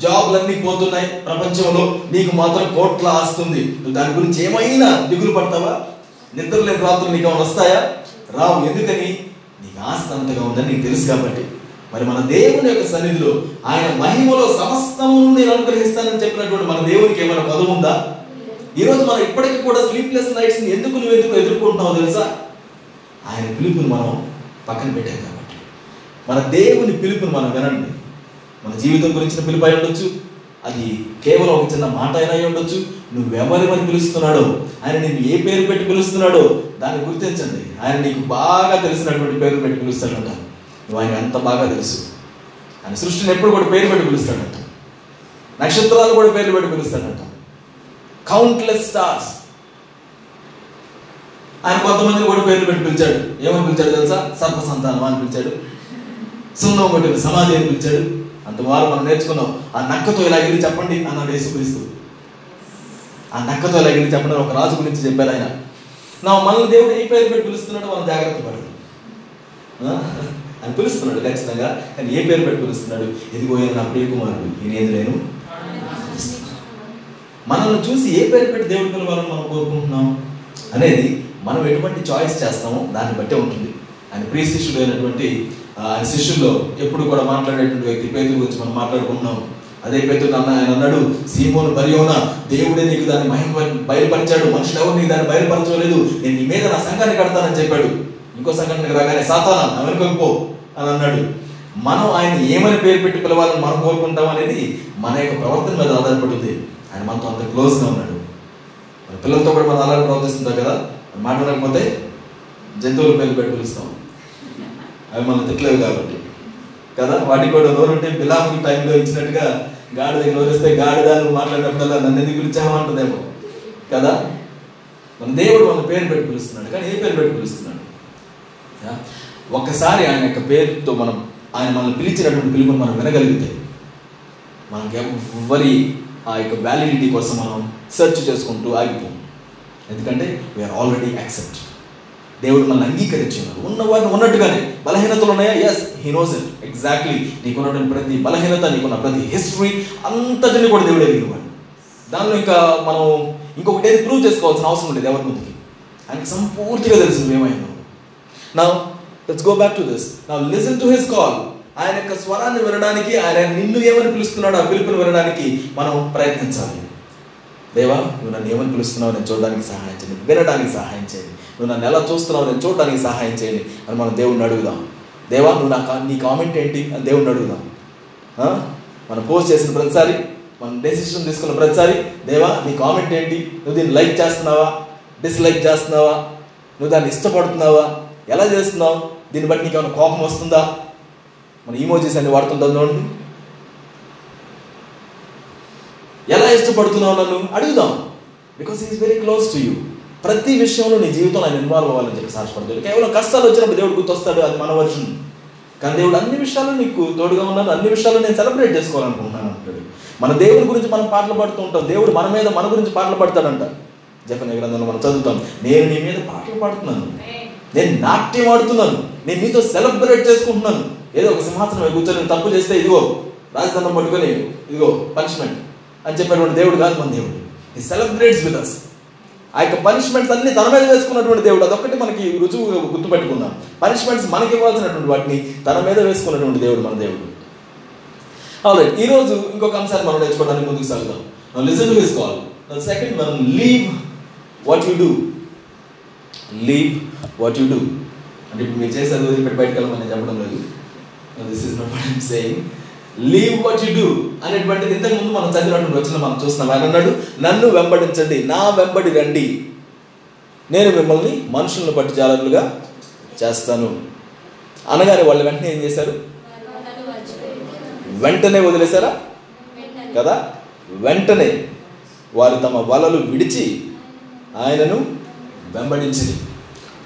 జాబ్లన్నీ 0.00 0.54
పోతున్నాయి 0.54 1.06
ప్రపంచంలో 1.06 2.00
నీకు 2.12 2.36
మాత్రం 2.36 2.74
కోట్ల 2.74 3.08
ఆస్తుంది. 3.08 3.64
నువ్వు 3.64 3.92
దాని 3.92 4.14
గురించి 4.14 4.44
ఏమైనా 4.44 5.06
దిగులు 5.06 5.32
పడతావా? 5.32 5.80
నిద్ర 6.34 6.56
లేని 6.56 6.78
రాత్రులు 6.78 7.16
నీకు 7.16 7.28
ఏమైనా 7.28 7.44
వస్తాయా? 7.44 7.80
రావు. 8.38 8.66
ఎందుకని? 8.66 9.26
నీకు 9.62 9.90
ఆస్తి 9.90 10.14
అంతగా 10.14 10.42
ఉందని 10.42 10.72
నీకు 10.72 10.82
తెలుసు 10.82 11.06
కాబట్టి 11.08 11.44
మరి 11.94 12.04
మన 12.04 12.26
దేవుని 12.26 12.68
యొక్క 12.68 12.86
సన్నిధిలో 12.86 13.42
ఆయన 13.66 13.96
మహిమలో 13.96 14.46
సమస్తము 14.46 15.36
నేను 15.38 15.54
అనుగ్రహిస్తానని 15.54 16.24
చెప్పినటువంటి 16.24 16.66
మన 16.66 16.88
దేవునికి 16.88 17.24
ఏమైనా 17.24 17.42
పదవి 17.42 17.70
ఉందా? 17.70 18.16
ఈరోజు 18.78 19.04
మనం 19.04 19.22
ఇప్పటికీ 19.22 19.62
కూడా 19.62 19.88
స్లీప్లెస్ 19.88 20.38
నైట్స్ 20.38 20.60
ఎందుకు 20.60 20.92
నువ్వు 20.92 21.12
ఎందుకు 21.12 21.40
ఎదుర్కొంటున్నావు 21.40 21.96
తెలుసా? 21.96 22.36
ఆయన 23.26 23.54
పిలుపుని 23.54 23.88
మనం 23.88 24.28
పక్కన 24.68 24.90
పెట్టాం 24.90 25.16
కాబట్టి. 25.16 25.56
మన 26.28 26.38
దేవుని 26.38 26.92
పిలుపుని 26.92 27.30
మనం 27.30 27.50
వినండి. 27.50 27.90
మన 28.68 28.78
జీవితం 28.80 29.16
గురించిన 29.16 29.46
పిలుపు 29.46 29.64
అయి 29.64 29.74
ఉండొచ్చు. 29.74 30.23
అది 30.64 31.06
కేవలం 31.24 31.54
ఒక 31.54 31.72
చిన్న 31.72 31.86
మాట 31.86 32.16
అయినా 32.16 32.46
ఉండొచ్చు. 32.46 32.86
నువ్వెవరిమని 33.14 33.86
పిలుస్తున్నాడో. 33.86 34.66
ఆయన 34.86 34.98
నీకు 34.98 35.28
ఏ 35.28 35.42
పేరు 35.42 35.66
పెట్టి 35.66 35.84
పిలుస్తున్నాడో 35.84 36.62
దాన్ని 36.80 37.06
గుర్తించండి. 37.06 37.86
ఆయన 37.86 38.00
నీకు 38.00 38.18
బాగా 38.18 38.82
తెలిసినటువంటి 38.82 39.40
పేరు 39.40 39.56
పెట్టి 39.56 39.80
పిలుస్తాడంట. 39.80 40.26
నువ్వు 40.26 41.00
ఆయన 41.00 41.14
అంత 41.14 41.36
బాగా 41.36 41.72
తెలుసు. 41.72 41.98
ఆయన 42.86 42.94
సృష్టిని 42.94 43.32
ఎప్పుడు 43.32 43.50
కూడా 43.50 43.64
పేరు 43.64 43.88
పెట్టి 43.88 44.06
పిలుస్తాడంట. 44.06 44.54
నక్షత్రాలు 45.62 46.14
కూడా 46.14 46.28
పేర్లు 46.28 46.52
పెట్టి 46.52 46.70
పిలుస్తాడంట. 46.70 47.20
కౌంట్లెస్ 48.28 48.88
స్టార్స్ 48.88 49.28
ఆయన 51.66 51.78
కొంతమందిని 51.78 52.26
కూడా 52.26 52.40
పేర్లు 52.40 52.64
పెట్టి 52.64 52.84
పిలిచాడు. 52.84 53.42
ఏమని 53.42 53.74
పిలిచాడు 53.74 53.96
తెలుసా? 53.96 54.36
సర్ప 54.40 54.60
సంతానం 54.60 55.04
అని 55.04 55.28
పిలిచాడు. 55.28 55.56
సున్నం 56.58 56.88
కొట్టిన 56.88 57.18
సమాధి 57.18 57.56
అని 57.56 57.66
పిలిచాడు. 57.66 58.23
అంతవారు 58.46 58.86
మనం 58.90 59.04
నేర్చుకున్నాం 59.08 59.48
ఆ 59.76 59.80
నక్కతో 59.90 60.22
ఇలా 60.22 60.36
వెళ్ళి 60.36 60.64
చెప్పండి 60.64 60.96
అన్నాడు 61.10 61.32
యేసుక్రీస్తు. 61.32 61.80
ఆ 63.34 63.38
నక్కతో 63.44 63.78
ఇలా 63.80 63.90
వెళ్ళి 63.90 64.12
చెప్పండి 64.14 64.34
ఒక 64.36 64.52
రాజు 64.52 64.74
గురించి 64.74 65.04
చెప్పారు 65.06 65.30
ఆయన. 65.30 65.46
నా 66.24 66.32
మనల్ని 66.38 66.70
దేవుడు 66.70 66.92
ఏ 66.94 67.04
పేరు 67.06 67.28
పెట్టి 67.28 67.46
పిలుస్తున్నాడు 67.48 67.86
మనం 67.86 68.04
జాగ్రత్త 68.06 68.40
పడదు 68.46 68.68
అని 70.62 70.74
పిలుస్తున్నాడు 70.76 71.20
ఖచ్చితంగా 71.20 71.68
కానీ 71.96 72.08
ఏ 72.14 72.22
పేరు 72.28 72.42
పెట్టి 72.44 72.60
పిలుస్తున్నాడు? 72.62 73.06
ఇదిగో 73.36 73.56
నా 73.76 73.82
ప్రియ 73.82 74.06
కుమారుడు 74.06 74.46
నేను 74.60 74.74
ఏది 74.80 74.92
నేను 74.98 75.14
మనల్ని 77.48 77.80
చూసి 77.86 78.08
ఏ 78.20 78.30
పేరు 78.30 78.52
పెట్టి 78.52 78.68
దేవుడు 78.68 78.92
పిలవాలని 78.92 79.28
మనం 79.32 79.44
కోరుకుంటున్నాం? 79.48 80.06
అనేది 80.74 81.04
మనం 81.44 81.66
ఎటువంటి 81.68 82.10
చాయిస్ 82.10 82.42
చేస్తామో 82.42 82.78
దాన్ని 82.92 83.18
బట్టే 83.18 83.34
ఉంటుంది. 83.34 83.70
ఆయన 84.12 84.24
ప్రియ 84.24 84.44
శిష్యుడు 84.44 84.78
అయినటువంటి 84.82 85.26
ఆయన 85.78 86.04
శిష్యుల్లో 86.04 86.68
ఎప్పుడు 86.80 87.02
కూడా 87.02 87.22
మాట్లాడేటువంటి 87.22 87.86
వ్యక్తి 87.86 88.08
పేతుల 88.08 88.36
గురించి 88.36 88.60
మనం 88.60 88.74
మాట్లాడుకుంటున్నాం. 88.74 89.44
అదే 89.84 89.98
పేతుడు 90.00 90.32
అన్న 90.32 90.54
ఆయన 90.54 90.74
అన్నాడు 90.74 91.14
సీమోను 91.28 91.74
బరియోనా 91.74 92.34
దేవుడే 92.50 92.84
నీకు 92.84 93.10
దాన్ని 93.10 93.28
మహిమ 93.28 93.52
బయలుపరిచాడు. 93.86 94.54
మనుషులు 94.54 94.84
ఎవరు 94.84 94.96
నీకు 94.98 95.08
దాన్ని 95.08 95.28
బయలుపరచలేదు. 95.28 96.10
నేను 96.22 96.40
నీ 96.40 96.46
మీద 96.46 96.66
నా 96.66 96.78
సంఘాన్ని 96.78 97.16
కడతానని 97.16 97.62
చెప్పాడు. 97.62 98.14
ఇంకో 98.36 98.52
సంఘటనకు 98.52 98.98
రాగానే 98.98 99.22
సాతానా 99.22 99.82
అమెరికాకు 99.82 100.14
పో 100.14 100.48
అని 100.78 100.90
అన్నాడు. 100.90 101.44
మనం 101.76 102.10
ఆయన 102.10 102.40
ఏమని 102.40 102.78
పేరు 102.78 102.98
పెట్టి 102.98 103.20
పిలవాలని 103.20 103.66
మనం 103.66 103.80
కోరుకుంటాం 103.82 104.28
అనేది 104.28 104.78
మన 104.98 105.18
యొక్క 105.18 105.40
ప్రవర్తన 105.40 105.76
మీద 105.76 105.92
ఆధారపడుతుంది. 105.92 106.66
ఆయన 106.94 107.02
మనతో 107.02 107.28
అంత 107.28 107.50
క్లోజ్గా 107.50 107.86
ఉన్నాడు. 107.86 108.14
పిల్లలతో 109.24 109.50
కూడా 109.50 109.66
మనం 109.66 109.82
అలాగే 109.82 110.06
ప్రవర్తిస్తుంటాం 110.06 110.64
కదా. 110.64 110.86
మాట్లాడకపోతే 111.18 112.08
జంతువుల 112.82 113.16
పేర్లు 113.16 113.34
పెట్టి 113.34 113.52
పిలుస్తాం. 113.52 113.86
అవి 115.14 115.24
మనం 115.24 115.46
తిట్టలేవు 115.46 115.76
కాబట్టి. 115.76 116.16
కదా? 116.98 117.24
వాటికి 117.24 117.52
కూడా 117.52 117.72
నోరు 117.72 117.92
ఉంటే 117.92 118.10
టైంలో 118.64 118.96
ఇచ్చినట్టుగా 118.96 119.70
గాడిద 119.98 120.34
నోరిస్తే 120.34 120.68
గాడిద 120.68 121.08
నువ్వు 121.18 121.30
మాట్లాడినప్పుడల్లా 121.30 121.98
నన్ను 121.98 122.20
ఎందుకు 122.20 122.40
పిలిచామంటుందేమో 122.40 123.16
కదా? 123.92 124.30
మన 125.20 125.34
దేవుడు 125.34 125.72
మన 125.72 125.86
పేరు 125.86 126.04
పెట్టి 126.04 126.26
పిలుస్తున్నాడు. 126.26 126.70
కానీ 126.70 126.88
ఏ 126.88 127.02
పేరు 127.02 127.16
పెట్టి 127.16 127.36
పిలుస్తున్నాడు? 127.36 127.78
ఒక్కసారి 129.50 130.06
ఆయన 130.06 130.24
యొక్క 130.24 130.48
పేరుతో 130.48 130.92
మనం 130.92 131.28
ఆయన 131.56 131.70
మనల్ని 131.70 131.98
పిలిచినటువంటి 131.98 132.52
పిలుపుని 132.52 132.78
మనం 132.78 132.96
వినగలిగితే 132.98 133.56
మనకి 134.72 134.96
ఎవ్వరి 134.96 135.94
ఆ 136.28 136.36
యొక్క 136.36 136.54
వ్యాలిడిటీ 136.54 137.10
కోసం 137.10 137.36
మనం 137.36 137.72
సెర్చ్ 137.96 138.28
చేసుకుంటూ 138.28 138.72
ఆగిపోం 138.72 139.20
ఎందుకంటే 139.90 140.44
వీఆర్ 140.56 140.72
ఆల్రెడీ 140.72 141.16
యాక్సెప్ట్ 141.16 141.58
దేవుడు 142.42 142.62
మనల్ని 142.62 142.86
అంగీకరించున్నారు 142.86 143.60
ఉన్న 143.66 143.82
వారిని 143.82 144.12
ఉన్నట్టుగానే. 144.12 144.72
బలహీనతలు 144.86 145.30
ఉన్నాయా? 145.30 145.52
Yes 145.52 145.82
he 146.00 146.10
knows 146.10 146.32
it 146.36 146.64
exactly 146.64 147.14
నీకున్నటువంటి 147.46 147.92
ప్రతి 147.92 148.16
బలహీనత 148.16 148.64
నీకున్న 148.70 148.94
ప్రతి 148.94 149.20
హిస్టరీ 149.26 149.70
అంతటిని 150.06 150.68
కూడా 150.68 150.84
దేవుడే 150.84 151.04
ఎరిగినవాడు 151.04 151.44
దానిలో 152.12 152.36
ఇంకా 152.36 152.56
మనం 152.86 153.34
ఇంకొకటి 153.56 153.88
ఏది 153.88 154.02
ప్రూవ్ 154.02 154.26
చేసుకోవాల్సిన 154.26 154.66
అవసరం 154.66 154.94
లేదు 154.94 155.06
ఎవరి 155.06 155.22
ముందుకి. 155.22 155.52
ఆయనకి 156.10 156.30
సంపూర్తిగా 156.30 156.96
తెలుసు 156.96 157.20
మేమైనా 157.20 157.68
నా 158.56 158.64
let's 159.28 159.46
go 159.46 159.54
back 159.54 159.76
to 159.76 159.82
this 159.82 160.06
నా 160.30 160.36
లిసన్ 160.48 160.80
టు 160.80 160.86
హిస్ 160.86 161.10
కాల్ 161.10 161.36
ఆయన 161.82 161.96
యొక్క 161.96 162.22
స్వరాన్ని 162.22 162.62
వినడానికి 162.62 163.16
ఆయన 163.16 163.38
నిన్ను 163.52 163.78
ఏమని 163.78 164.12
పిలుస్తున్నాడు 164.12 164.56
ఆ 164.56 164.60
పిలుపుని 164.60 164.96
వినడానికి 164.96 165.64
మనం 165.74 166.12
ప్రయత్నించాలి. 166.14 166.80
దేవా 167.74 167.94
నువ్వు 167.94 168.30
నన్ను 168.30 168.54
ఏమని 168.54 168.72
పిలుస్తున్నావు 168.72 169.12
నేను 169.12 169.26
చూడడానికి 169.26 169.66
సహాయం 169.66 169.96
చేయండి. 170.02 170.34
వినడానికి 170.34 170.72
సహాయం 170.72 171.06
చేయండి. 171.14 171.43
నువ్వు 171.60 171.72
నన్ను 171.72 171.86
ఎలా 171.86 172.00
చూస్తున్నావు 172.12 172.46
నేను 172.46 172.62
చూడడానికి 172.64 173.02
సహాయం 173.02 173.32
చేయండి 173.32 173.64
అని 173.88 173.96
మనం 173.98 174.16
దేవుణ్ణి 174.16 174.44
అడుగుదాం. 174.44 174.88
దేవా 175.30 175.50
నువ్వు 175.50 175.68
నా 175.68 175.78
నీ 176.08 176.18
కామెంట్ 176.18 176.56
ఏంటి 176.58 176.94
అని 176.94 177.04
దేవుడిని 177.04 177.30
అడుగుదాం. 177.30 177.60
మనం 179.10 179.26
పోస్ట్ 179.30 179.52
చేసిన 179.52 179.70
ప్రతిసారి 179.78 180.14
మనం 180.62 180.80
డెసిషన్ 180.82 181.24
తీసుకున్న 181.24 181.54
ప్రతిసారి 181.54 181.94
దేవా 182.26 182.62
నీ 182.66 182.76
కామెంట్ 182.76 183.12
ఏంటి? 183.12 183.38
నువ్వు 183.54 183.74
దీన్ని 183.74 183.94
లైక్ 183.94 184.20
చేస్తున్నావా? 184.20 184.66
డిస్లైక్ 185.22 185.66
చేస్తున్నావా? 185.66 186.14
నువ్వు 186.78 186.88
దాన్ని 186.88 187.10
ఇష్టపడుతున్నావా? 187.10 187.84
ఎలా 188.28 188.44
చేస్తున్నావు? 188.44 188.96
దీన్ని 189.32 189.50
బట్టి 189.50 189.64
నీకు 189.64 189.76
ఏమైనా 189.78 189.94
కోపం 189.94 190.20
వస్తుందా? 190.22 190.76
మన 191.68 191.74
ఈమోజీస్ 191.76 192.16
అన్ని 192.16 192.32
వాడుతుంటాం 192.32 192.76
చూడండి. 192.76 193.02
ఎలా 196.32 196.50
ఇష్టపడుతున్నావు 196.50 197.16
నన్ను? 197.20 197.48
అడుగుదాం. 197.52 197.90
Because 198.58 198.82
is 198.84 199.00
very 199.00 199.18
close 199.20 199.52
to 199.52 199.58
you 199.58 199.72
ప్రతి 200.24 200.58
విషయంలో 200.58 200.98
నీ 200.98 201.12
జీవితంలో 201.12 201.46
ఆయన 201.46 201.60
ఇన్వాల్వ్ 201.60 201.90
అవ్వాలని 201.90 202.20
చెప్పి 202.20 202.32
సాహసపడతాడు 202.32 202.80
కేవలం 202.80 203.12
కష్టాలు 203.12 203.50
వచ్చినప్పుడు 203.50 203.76
దేవుడు 203.76 203.94
గుర్తొస్తాడు 203.94 204.40
అది 204.40 204.56
మన 204.56 204.72
వర్షన్ 204.72 205.06
కానీ 205.82 205.96
దేవుడు 205.96 206.16
అన్ని 206.16 206.38
విషయాలు 206.38 206.70
నీకు 206.70 207.12
తోడుగా 207.18 207.44
ఉన్నాను 207.44 207.70
అన్ని 207.70 207.88
విషయాలు 207.88 208.18
నేను 208.18 208.36
సెలబ్రేట్ 208.36 208.76
చేసుకోవాలనుకుంటున్నాను 208.76 209.46
అంటాడు. 209.46 209.80
మన 210.22 210.32
దేవుడి 210.32 210.64
గురించి 210.64 210.88
మనం 210.88 211.06
పాటలు 211.12 211.32
పాడుతూ 211.32 211.62
ఉంటాం. 211.62 211.88
దేవుడు 211.88 212.12
మన 212.12 212.26
మీద 212.26 212.48
మన 212.48 212.72
గురించి 212.72 212.90
పాటలు 212.90 213.14
పాడతాడంట. 213.14 213.62
జపన 214.28 214.50
గ్రంథంలో 214.50 214.86
మనం 214.86 215.00
చదువుతాం 215.00 215.42
నేను 215.62 215.94
నీ 215.94 216.00
మీద 216.00 216.14
పాటలు 216.14 216.60
పాడుతున్నాను. 216.60 217.06
నేను 217.74 218.00
నాట్యం 218.00 218.48
ఆడుతున్నాను. 218.48 219.04
నేను 219.26 219.40
నీతో 219.42 219.62
సెలబ్రేట్ 219.62 220.28
చేసుకుంటున్నాను. 220.28 220.84
ఏదో 221.18 221.28
ఒక 221.28 221.40
సింహాసనం 221.40 221.92
కూర్చొని 221.92 222.28
తప్పు 222.28 222.48
చేస్తే 222.48 222.78
ఇదిగో 222.78 223.22
రాజధానం 223.54 223.94
పట్టుకొని 223.94 224.32
ఇదిగో 224.70 225.10
పనిష్మెంట్ 225.16 225.58
అని 226.06 226.16
చెప్పినటువంటి 226.16 226.54
దేవుడు 226.54 226.76
కాదు 226.76 227.00
మన 227.00 227.10
దేవుడు. 227.10 227.44
ఈ 227.78 227.82
సెలబ్రేట్స్ 227.82 228.44
విత్ 228.44 228.56
అస్ 228.56 228.76
ఆ 229.56 229.62
యొక్క 229.62 229.76
పనిష్మెంట్స్ 229.86 230.32
అన్ని 230.34 230.50
తన 230.58 230.68
మీద 230.74 230.84
వేసుకున్నటువంటి 230.90 231.42
దేవుడు. 231.48 231.64
అదొక్కటి 231.64 231.96
మనకి 232.02 232.24
రుజువుగా 232.42 232.78
గుర్తుపెట్టుకుందాం. 232.94 233.52
పనిష్మెంట్స్ 233.82 234.26
మనకి 234.32 234.52
ఇవ్వాల్సినటువంటి 234.56 235.08
వాటిని 235.12 235.36
తన 235.66 235.76
మీద 235.88 235.98
వేసుకున్నటువంటి 236.08 236.62
దేవుడు 236.64 236.82
మన 236.86 236.98
దేవుడు. 237.04 237.26
అవును 238.68 238.82
ఈ 239.02 239.06
రోజు 239.12 239.34
ఇంకొక 239.54 239.76
అంశాన్ని 239.82 240.06
మనం 240.08 240.20
నేర్చుకోవడానికి 240.22 240.66
ముందుకు 240.68 240.88
సాగుదాం. 240.90 241.20
Listen 241.68 241.90
to 241.94 242.00
his 242.00 242.14
call 242.18 242.80
second 242.90 243.14
మనం 243.20 243.34
leave 243.58 243.86
what 244.68 244.84
you 244.88 244.94
do 245.02 245.10
leave 246.68 246.92
what 247.42 247.58
you 247.60 247.66
do 247.72 247.80
అంటే 248.50 248.60
ఇప్పుడు 248.64 248.80
మీరు 248.82 248.92
చేసేది 248.96 249.24
వదిలిపెట్టి 249.28 249.58
బయటకు 249.60 249.76
వెళ్ళమని 249.78 250.10
చెప్పడం 250.12 250.36
లేదు. 250.42 250.58
This 251.50 251.64
is 251.68 251.76
not 251.80 251.92
what 251.94 252.06
I'm 252.12 252.24
saying 252.30 252.58
leave 253.20 253.66
what 253.66 253.84
you 253.84 254.00
do 254.00 254.30
అనేటువంటిది 254.44 254.94
ఇంతకు 254.94 255.14
ముందు 255.14 255.38
మనం 255.38 255.50
చదివినటువంటి 255.50 256.08
వచ్చిన 256.08 256.16
మనం 256.16 256.40
చూస్తున్నాం. 256.44 256.76
ఆయన 256.76 256.84
అన్నాడు 256.84 257.16
నన్ను 257.42 257.68
వెంబడించండి 257.68 258.44
నా 258.44 258.68
వెంబడి 258.68 259.10
రండి. 259.10 259.66
నేను 260.70 260.96
మిమ్మల్ని 260.96 261.46
మనుషులను 261.50 261.92
పట్టి 261.92 262.14
జాలరులుగా 262.14 262.80
చేస్తాను. 263.42 264.02
అనగానే 264.88 265.22
వాళ్ళు 265.22 265.44
వెంటనే 265.44 265.72
ఏం 265.72 265.78
చేశారు? 265.78 266.34
వెంటనే 268.06 268.60
వదిలేశారా? 268.60 269.20
కదా? 270.16 270.52
వెంటనే 270.90 271.68
వారు 272.34 272.54
తమ 272.54 272.92
వలలు 272.92 273.16
విడిచి 273.16 273.84
ఆయనను 274.56 275.16
వెంబడించింది. 275.74 276.40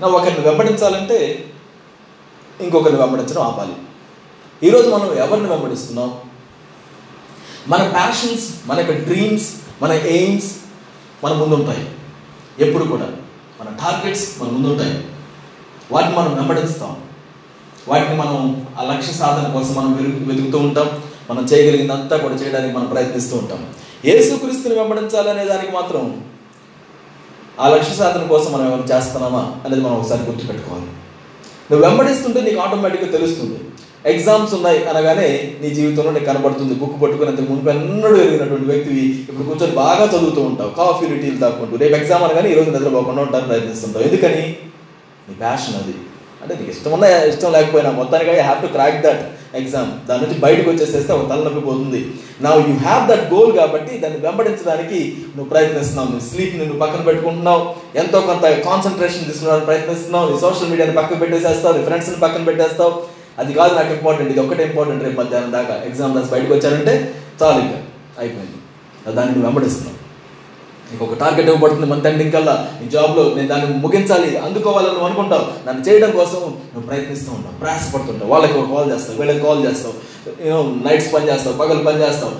నా 0.00 0.09
ఒకరిని 0.09 0.41
వెంబడించాలంటే 0.41 1.45
ఇంకొకరిని 2.61 3.00
వెంబడించడం 3.00 3.43
ఆపాలి. 3.43 3.73
ఈరోజు 4.65 4.91
మనం 4.91 5.19
ఎవరిని 5.19 5.49
వెంబడిస్తున్నాం? 5.49 6.15
మన 7.69 7.88
ప్యాషన్స్ 7.88 8.55
మన 8.67 8.79
యొక్క 8.79 8.93
డ్రీమ్స్ 8.93 9.53
మన 9.83 9.93
ఎయిమ్స్ 9.93 10.57
మన 11.25 11.33
ముందుంటాయి. 11.33 11.88
ఎప్పుడు 12.59 12.85
కూడా. 12.85 13.07
మన 13.61 13.77
టార్గెట్స్ 13.81 14.43
మన 14.43 14.49
ముందుంటాయి. 14.49 15.05
వాటిని 15.93 16.17
మనం 16.17 16.35
వెంబడిస్తాం. 16.37 16.97
వాటిని 17.88 18.17
మనం 18.17 18.67
ఆ 18.79 18.83
లక్ష్య 18.83 19.12
సాధన 19.12 19.53
కోసం 19.53 19.75
మనం 19.75 19.93
వెతుకుతూ 20.29 20.59
ఉంటాం. 20.59 21.03
మనం 21.31 21.45
చేయగలిగినంతా 21.45 22.17
కూడా 22.17 22.35
చేయడానికి 22.35 22.77
మనం 22.77 22.87
ప్రయత్నిస్తూ 22.87 23.37
ఉంటాం. 23.37 23.67
యేసుక్రీస్తుని 24.05 24.75
వెంబడించాలనే 24.75 25.45
దానికి 25.45 25.73
మాత్రం 25.73 26.25
ఆ 27.61 27.69
లక్ష్య 27.69 27.95
సాధన 27.95 28.27
కోసం 28.27 28.53
మనం 28.53 28.67
ఏమైనా 28.67 28.97
చేస్తున్నామా 28.97 29.57
అనేది 29.67 29.81
మనం 29.81 29.95
ఒకసారి 29.95 30.23
గుర్తుపెట్టుకోవాలి. 30.23 30.87
నువ్వు 31.71 31.88
వెంబడిస్తుంటే 31.88 32.41
నీకు 32.41 32.61
ఆటోమేటిక్గా 32.61 33.19
తెలుస్తుంది. 33.19 33.61
ఎగ్జామ్స్ 34.09 34.55
ఉన్నాయి 34.55 34.85
అనగానే 34.85 35.55
నీ 35.62 35.71
జీవితంలో 35.71 36.11
నీకు 36.11 36.25
కనబడుతుంది. 36.25 36.75
బుక్ 36.75 37.03
పట్టుకునేంత 37.03 37.41
ముందు 37.41 37.71
ఎన్నడూ 37.71 38.17
ఎరిగినటువంటి 38.17 38.65
వ్యక్తివి 38.65 39.07
ఇప్పుడు 39.29 39.49
కూర్చొని 39.49 39.73
బాగా 39.73 40.05
చదువుతూ 40.05 40.41
ఉంటావు. 40.41 40.71
కాఫీ 40.71 41.07
టీలు 41.07 41.38
తాక్కుంటూ 41.38 41.77
రేపు 41.77 41.95
ఎగ్జామ్ 41.95 42.23
అనగానే 42.23 42.50
ఈరోజు 42.50 42.71
నిద్రపోకుండా 42.71 43.23
ఉంటాను 43.23 43.47
ప్రయత్నిస్తుంటావు. 43.47 44.05
ఎందుకని? 44.05 44.57
నీ 45.29 45.35
ప్యాషన్ 45.35 45.75
అది. 45.75 45.95
అంటే 46.43 46.55
నీకు 46.55 46.71
ఇష్టం 46.71 46.93
ఉన్నా 46.93 47.23
ఇష్టం 47.23 47.53
లేకపోయినా 47.53 47.91
మొత్తానికి 47.91 48.31
I 48.31 48.38
have 48.38 48.62
to 48.62 48.67
crack 48.67 49.03
that 49.03 49.21
exam 49.55 50.09
దాని 50.09 50.27
నుంచి 50.27 50.38
బయటకు 50.38 50.71
వచ్చేసేస్తే 50.71 51.12
ఒక 51.12 51.31
తలనొప్పి 51.31 51.61
పోతుంది. 51.61 52.07
నా 52.41 52.55
యూ 52.55 52.77
హ్యావ్ 52.77 53.09
దట్ 53.09 53.35
గోల్ 53.35 53.57
కాబట్టి 53.57 53.99
దాన్ని 53.99 54.21
వెంబడించడానికి 54.21 55.17
నువ్వు 55.37 55.50
ప్రయత్నిస్తున్నావు. 55.50 56.09
నువ్వు 56.09 56.29
స్లీప్ 56.29 56.57
నువ్వు 56.57 56.79
పక్కన 56.79 57.00
పెట్టుకుంటున్నావు. 57.00 57.75
ఎంతో 57.97 58.21
కొంత 58.21 58.41
కాన్సన్ట్రేషన్ 58.41 59.25
తీసుకోవడానికి 59.25 59.67
ప్రయత్నిస్తున్నావు. 59.67 60.33
నీ 60.33 60.41
సోషల్ 60.41 60.71
మీడియాని 60.71 60.95
పక్కన 60.95 61.17
పెట్టేసేస్తావు. 61.17 61.79
నీ 61.79 61.85
ఫ్రెండ్స్ని 61.85 62.17
పక్కన 62.17 62.43
పెట్టేస్తావు. 62.43 63.18
అది 63.38 63.52
కాదు 63.59 63.73
నాకు 63.78 63.92
ఇంపార్టెంట్ 63.99 64.30
ఇది 64.33 64.40
ఒకటే 64.40 64.62
ఇంపార్టెంట్ 64.71 65.04
రేపు 65.04 65.18
మధ్యాహ్నం 65.21 65.52
దాకా. 65.52 65.75
ఎగ్జామ్ 65.88 66.16
రాసి 66.16 66.30
బయటకు 66.30 66.54
వచ్చారంటే 66.54 66.95
చాలు 67.42 67.59
ఇంకా. 67.64 67.78
అయిపోయింది. 68.23 68.59
దాన్ని 69.16 69.33
నువ్వు 69.35 69.47
వెంబడిస్తున్నావు. 69.49 69.97
నీకు 70.90 71.04
ఒక 71.04 71.14
టార్గెట్ 71.18 71.49
ఇవ్వబడుతుంది 71.49 71.87
మంత్ 71.87 72.07
ఎండింగ్ 72.07 72.33
కల్లా. 72.33 72.54
నీ 72.80 72.88
జాబ్లో 72.88 73.23
నేను 73.37 73.49
దాన్ని 73.49 73.66
ముగించాలి 73.85 74.30
అందుకోవాలని 74.37 74.92
నువ్వు 74.92 75.07
అనుకుంటావు. 75.07 75.47
నన్ను 75.68 75.83
చేయడం 75.88 76.11
కోసం 76.11 76.40
నువ్వు 76.73 76.87
ప్రయత్నిస్తూ 76.90 77.30
ఉంటావు 77.33 77.54
ప్రయాసపడుతుంటావు. 77.62 78.30
వాళ్ళకి 78.33 78.54
ఒక 78.59 78.68
కాల్ 78.75 78.92
చేస్తావు 78.92 79.18
వీళ్ళకి 79.18 79.40
కాల్ 79.47 79.61
చేస్తావు. 79.66 79.95
యూనో 80.47 80.61
నైట్స్ 80.88 81.11
పని 81.14 81.28
చేస్తావు 81.30 81.57
పగలు 81.57 81.85
పని 81.85 82.00
చేస్తావు. 82.02 82.33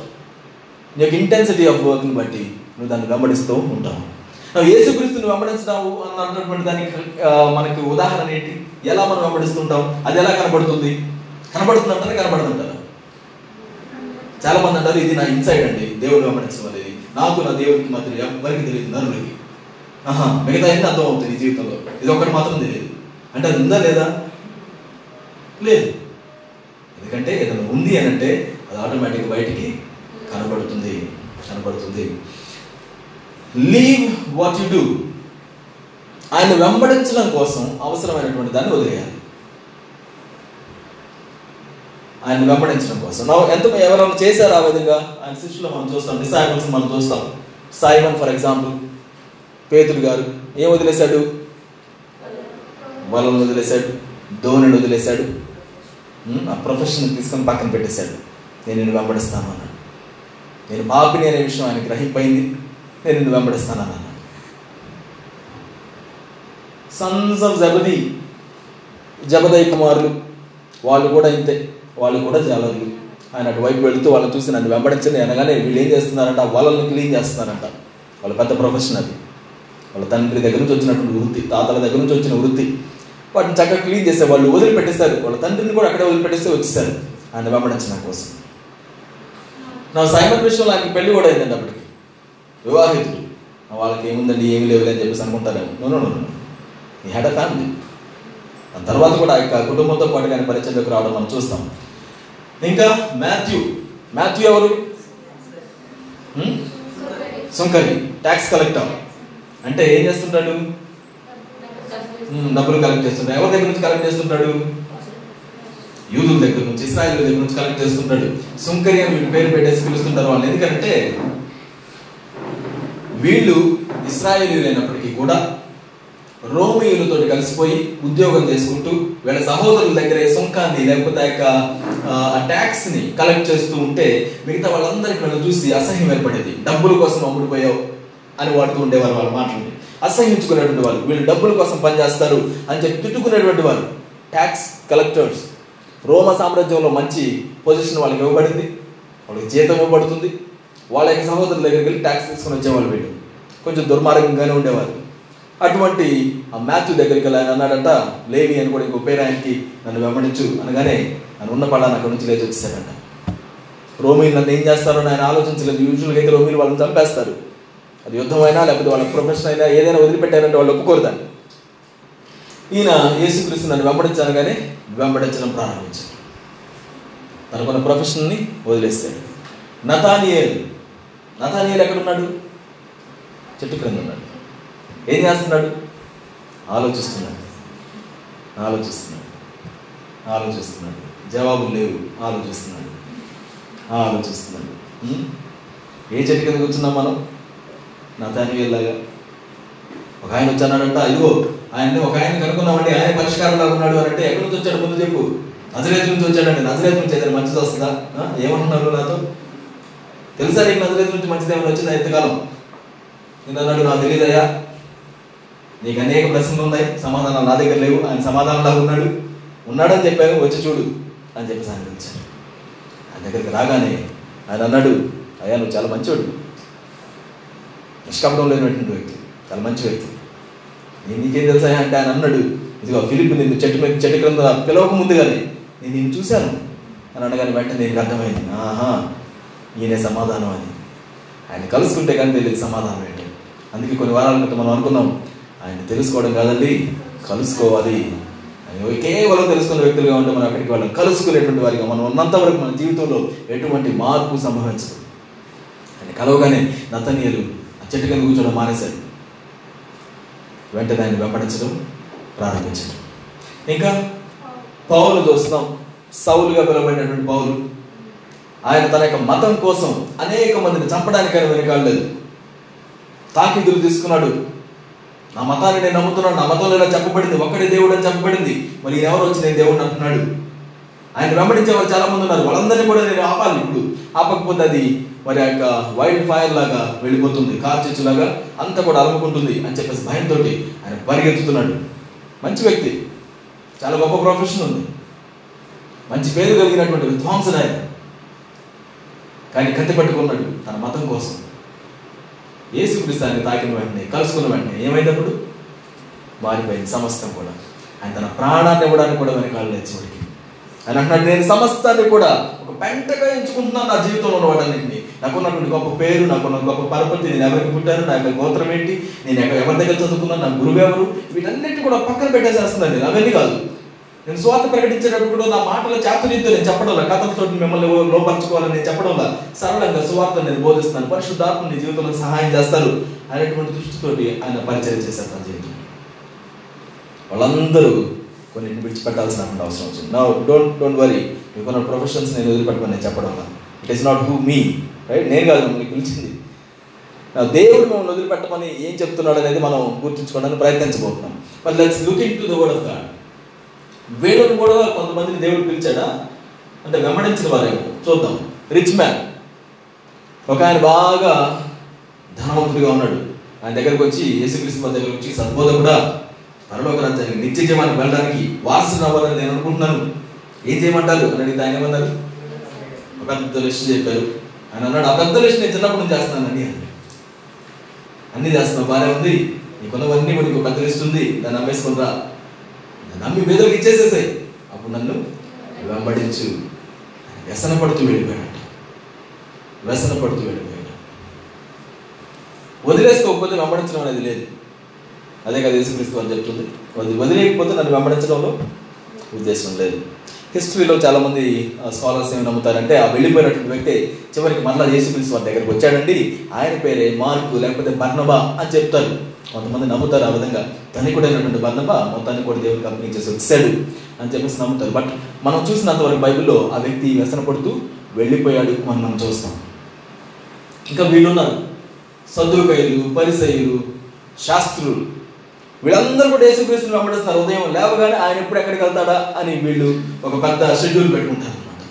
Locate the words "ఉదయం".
427.39-427.73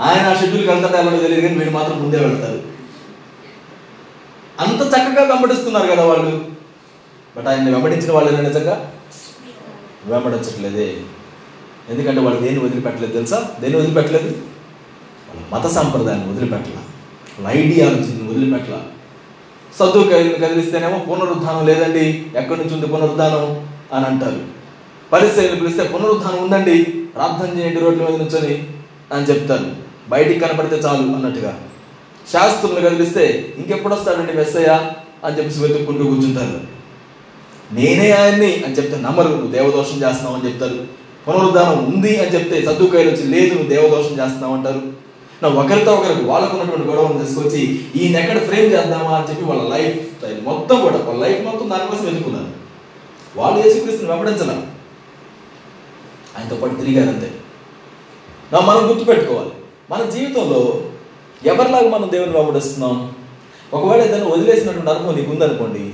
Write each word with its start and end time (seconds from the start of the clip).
ఆయన 0.00 0.26
ఆ 0.26 0.40
షెడ్యూల్కి 0.40 0.70
వెళ్తాడా 0.70 0.98
ఎవరో 1.00 1.18
తెలియదు 1.18 1.40
కానీ 1.40 1.54
వీళ్ళు 1.54 1.74
మాత్రం 1.74 2.02
ముందే 2.02 2.16
వెళ్తారు. 2.16 2.62
అంత 4.60 4.80
చక్కగా 4.80 5.28
వెంబడిస్తున్నారు 5.28 5.86
కదా 5.86 6.04
వాళ్ళు. 6.04 6.44
బట్ 7.36 7.46
ఆయన్ని 7.46 7.72
వెంబడించిన 7.72 8.12
వాళ్ళు 8.12 8.42
నిజంగా 8.42 8.92
వెంబడించట్లేదే. 10.06 10.96
ఎందుకంటే 11.88 12.20
వాళ్ళు 12.20 12.40
దేన్ని 12.40 12.64
వదిలిపెట్టలేదు 12.64 13.12
తెలుసా? 13.12 13.50
దేన్ని 13.60 13.78
వదిలిపెట్టలేదు? 13.78 14.38
వాళ్ళ 15.28 15.42
మత 15.54 15.70
సాంప్రదాయాన్ని 15.70 16.32
వదిలిపెట్టల. 16.32 16.72
వాళ్ళ 17.40 17.58
ఐడియాలజీని 17.58 18.28
వదిలిపెట్టల. 18.28 18.82
సద్దుకాయలను 19.78 20.34
కదిలిస్తేనేమో 20.34 20.98
పునరుద్ధానం 20.98 21.66
లేదండి. 21.66 22.26
ఎక్కడి 22.36 22.60
నుంచి 22.60 22.74
ఉంది 22.74 22.86
పునరుద్ధానం? 22.86 23.68
అని 23.92 24.06
అంటారు. 24.06 24.40
పరిస్థితులు 25.12 25.56
పిలిస్తే 25.56 25.84
పునరుద్ధానం 25.84 26.44
ఉందండి. 26.44 26.82
ప్రార్థన 26.84 27.58
చేయండి 27.58 27.80
రోడ్ల 27.80 28.00
మీద 28.00 28.10
నుంచొని 28.10 28.68
అని 29.12 29.26
చెప్తారు. 29.26 29.66
బయటికి 30.08 30.40
కనపడితే 30.40 30.76
చాలు 30.76 31.02
అన్నట్టుగా. 31.02 31.60
శాస్త్రులను 32.32 32.88
కదిలిస్తే 32.88 33.54
ఇంకెప్పుడు 33.58 33.94
వస్తాడండి 33.94 34.32
మెస్సయ్య? 34.32 34.90
అని 35.24 35.38
చెప్పేసి 35.38 35.60
వెతుక్కుంటూ 35.60 36.04
కూర్చుంటారు. 36.04 36.60
నేనే 37.74 38.10
ఆయన్ని 38.10 38.62
అని 38.66 38.74
చెప్తే 38.74 39.00
నమ్మరు. 39.00 39.28
నువ్వు 39.28 39.46
దేవదోషం 39.46 40.08
చేస్తున్నావు 40.08 40.36
అని 40.36 40.46
చెప్తారు. 40.46 40.86
పునరుద్ధానం 41.28 41.84
ఉంది 41.84 42.16
అని 42.16 42.34
చెప్తే 42.34 42.64
సద్దుకాయలు 42.64 43.10
వచ్చి 43.10 43.24
లేదు 43.24 43.54
నువ్వు 43.54 43.68
దేవదోషం 43.68 44.24
చేస్తున్నావు 44.24 44.54
అంటారు. 44.54 45.07
ఒకరితో 45.46 45.94
ఒకరికి 45.94 46.24
వాళ్ళకు 46.24 46.56
ఉన్నటువంటి 46.56 46.88
గొడవను 46.88 47.24
తీసుకొచ్చి 47.24 47.86
ఈయన 47.96 48.16
ఎక్కడ 48.16 48.38
ఫ్రేమ్ 48.38 48.72
చేద్దామా? 48.72 49.16
అని 49.16 49.30
చెప్పి 49.30 49.44
వాళ్ళ 49.44 49.62
లైఫ్ 49.62 49.96
స్టైల్ 49.96 50.40
మొత్తం 50.42 50.80
కూడా 50.80 50.96
వాళ్ళ 50.96 51.26
లైఫ్ 51.26 51.44
మొత్తం 51.44 51.70
దానికోసం 51.70 52.04
వెతుకున్నారు 52.04 52.46
వాళ్ళు 53.36 53.66
యేసుక్రీస్తుని 53.66 54.10
వెంబడించాల. 54.10 54.50
ఆయనతో 56.38 56.56
పాటు 56.56 56.74
తిరిగారు 56.74 57.08
అంతే. 57.08 57.30
నా 58.52 58.60
మనం 58.60 58.90
గుర్తుపెట్టుకోవాలి. 58.90 59.50
మన 59.90 60.10
జీవితంలో 60.10 60.82
ఎవరిలాగా 61.46 61.90
మనం 61.90 62.10
దేవుని 62.12 62.32
వెంబడిస్తున్నాం? 62.32 63.12
ఒకవేళ 63.72 64.02
ఏదైనా 64.02 64.26
వదిలేసినటువంటి 64.26 64.90
అనుభవం 64.90 65.16
నీకు 65.16 65.30
ఉందనుకోండి 65.30 65.90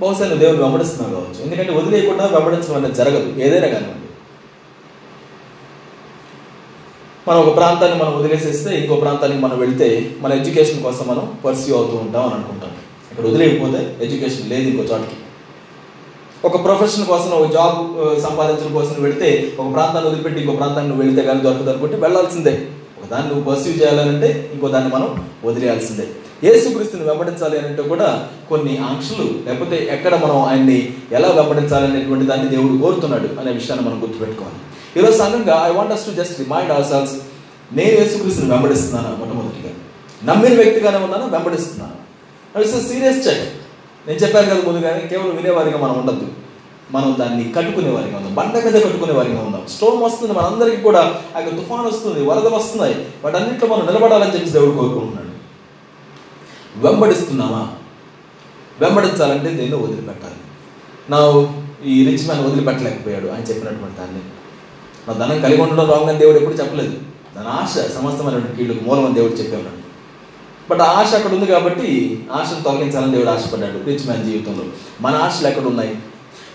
బహుశా 0.00 0.20
నువ్వు 0.20 0.38
దేవుని 0.38 0.62
వెంబడిస్తున్నావు 0.62 1.14
కావచ్చు. 1.14 1.42
ఎందుకంటే 1.42 1.72
వదిలేయకుండా 1.72 2.26
వెంబడించడం 2.26 2.74
అనేది 2.74 2.94
జరగదు 2.94 3.40
ఏదైనా 3.40 3.66
కానివ్వండి. 3.66 4.07
మనం 7.28 7.40
ఒక 7.40 7.56
ప్రాంతాన్ని 7.56 7.96
మనం 8.02 8.12
వదిలేసేస్తే 8.18 8.70
ఇంకో 8.80 8.96
ప్రాంతానికి 8.96 9.40
మనం 9.40 9.58
వెళ్తే 9.58 10.10
మన 10.20 10.32
ఎడ్యుకేషన్ 10.32 10.82
కోసం 10.82 11.04
మనం 11.08 11.24
పర్స్యూ 11.44 11.76
అవుతూ 11.76 11.96
ఉంటాం 11.96 12.22
అని 12.22 12.34
అనుకుంటాం. 12.34 12.70
ఇక్కడ 13.10 13.24
వదిలేకపోతే 13.26 13.96
ఎడ్యుకేషన్ 14.04 14.50
లేదు 14.50 14.68
ఇంకో 14.68 14.82
చోటకి. 14.82 15.16
ఒక 16.44 16.64
ప్రొఫెషన్ 16.64 17.06
కోసం 17.06 17.30
ఒక 17.30 17.52
జాబ్ 17.52 17.78
సంపాదించడం 18.20 18.72
కోసం 18.72 19.02
వెళితే 19.02 19.52
ఒక 19.58 19.72
ప్రాంతాన్ని 19.72 20.10
వదిలిపెట్టి 20.10 20.40
ఇంకో 20.40 20.54
ప్రాంతానికి 20.56 20.88
నువ్వు 20.88 21.04
వెళితే 21.04 21.22
కానీ 21.22 21.40
దొరకదు 21.40 21.70
అనుకుంటే 21.70 21.96
వెళ్ళాల్సిందే. 21.96 22.54
ఒక 22.98 23.10
దాన్ని 23.10 23.28
నువ్వు 23.34 23.44
పర్స్యూ 23.50 23.72
చేయాలంటే 23.72 24.50
ఇంకో 24.54 24.68
దాన్ని 24.68 24.94
మనం 24.94 25.26
వదిలేయాల్సిందే. 25.44 26.06
ఏసుక్రీస్తుని 26.48 27.04
వెంబడించాలి 27.08 27.58
అని 27.58 27.68
అంటే 27.68 27.82
కూడా 27.82 28.28
కొన్ని 28.50 28.78
ఆంక్షలు 28.90 29.26
లేకపోతే 29.46 29.76
ఎక్కడ 29.92 30.14
మనం 30.24 30.38
ఆయన్ని 30.42 30.92
ఎలా 31.12 31.28
వెంబడించాలి 31.28 31.86
అనేటువంటి 31.86 32.26
దాన్ని 32.26 32.48
దేవుడు 32.56 32.78
కోరుతున్నాడు 32.82 33.28
అనే 33.40 33.52
విషయాన్ని 33.52 33.84
మనం 33.88 34.02
గుర్తుపెట్టుకోవాలి. 34.02 34.58
ఈరోజు 34.96 35.18
సంఘంగా 35.18 35.62
I 35.66 35.70
want 35.70 35.92
us 35.92 36.06
to 36.06 36.10
just 36.10 36.38
remind 36.38 36.70
ourselves 36.84 37.12
నేను 37.72 37.90
యేసుక్రీస్తుని 37.90 38.50
వెంబడిస్తున్నాను 38.50 39.16
మొట్టమొదటిగా. 39.16 39.74
నమ్మిన 40.24 40.54
వ్యక్తిగానే 40.54 40.96
ఉన్నాను 40.96 41.28
వెంబడిస్తున్నాను. 41.28 41.96
ఇట్స్ 42.60 42.88
సీరియస్ 42.88 43.28
చెక్ 43.28 43.54
నేను 44.08 44.18
చెప్పాను 44.18 44.46
కదా 44.46 44.72
ముందుగానే 44.72 45.00
కేవలం 45.00 45.36
వినేవారిగా 45.36 45.78
మనం 45.78 46.00
ఉండద్దు. 46.00 46.28
మనం 46.90 47.16
దాన్ని 47.20 47.52
కట్టుకునే 47.52 47.90
వారిగా 47.90 48.16
ఉందాం. 48.16 48.34
బండ 48.34 48.64
మీద 48.64 48.82
కట్టుకునే 48.82 49.12
వారిగా 49.12 49.40
ఉందాం. 49.40 49.66
స్టోమ్ 49.68 50.02
వస్తుంది 50.02 50.32
మనందరికీ 50.32 50.76
కూడా 50.76 51.00
ఆ 51.36 51.40
యొక్క 51.40 51.56
తుఫాన్ 51.56 51.86
వస్తుంది 51.86 52.24
వరదలు 52.24 52.56
వస్తున్నాయి. 52.56 53.06
వాటన్నింటిలో 53.24 53.76
మనం 53.76 53.86
నిలబడాలని 53.86 54.34
చెప్పి 54.34 54.50
దేవుడు 54.50 54.70
కోరుకుంటున్నాడు. 54.70 55.28
వెంబడిస్తున్నామా? 56.86 57.74
వెంబడించాలంటే 58.80 59.50
దేన్ని 59.50 59.76
వదిలిపెట్టాలి. 59.76 60.34
నా 61.10 61.48
ఈ 61.84 62.06
రిచ్ 62.06 62.26
మ్యాన్ 62.26 62.46
వదిలిపెట్టలేకపోయాడు 62.46 63.26
ఆయన 63.28 63.40
చెప్పినటువంటి 63.40 63.96
దాన్ని 63.96 64.20
నా 65.08 65.14
ధనం 65.20 65.38
కలిగి 65.42 65.62
ఉండడం 65.62 65.86
రాంగ్ 65.90 66.10
అని 66.12 66.20
దేవుడు 66.22 66.38
ఎప్పుడు 66.40 66.56
చెప్పలేదు. 66.60 66.94
దాని 67.36 67.50
ఆశ 67.58 67.74
సమస్తమైనటువంటి 67.96 68.56
కీళ్ళకు 68.58 68.82
మూలమని 68.88 69.16
దేవుడు 69.18 69.36
చెప్పేవాడు 69.40 69.76
బట్ 70.70 70.80
ఆ 70.84 70.88
ఆశ 71.00 71.10
అక్కడ 71.18 71.32
ఉంది 71.34 71.46
కాబట్టి 71.46 71.88
ఆశను 72.38 72.62
తొలగించాలని 72.64 73.12
దేవుడు 73.12 73.30
ఆశపడ్డాడు. 73.30 73.78
రిచ్ 73.86 74.06
మ్యాన్ 74.08 74.24
జీవితంలో. 74.30 74.64
మన 75.00 75.14
ఆశలు 75.26 75.48
ఎక్కడ 75.48 75.66
ఉన్నాయి? 75.72 75.92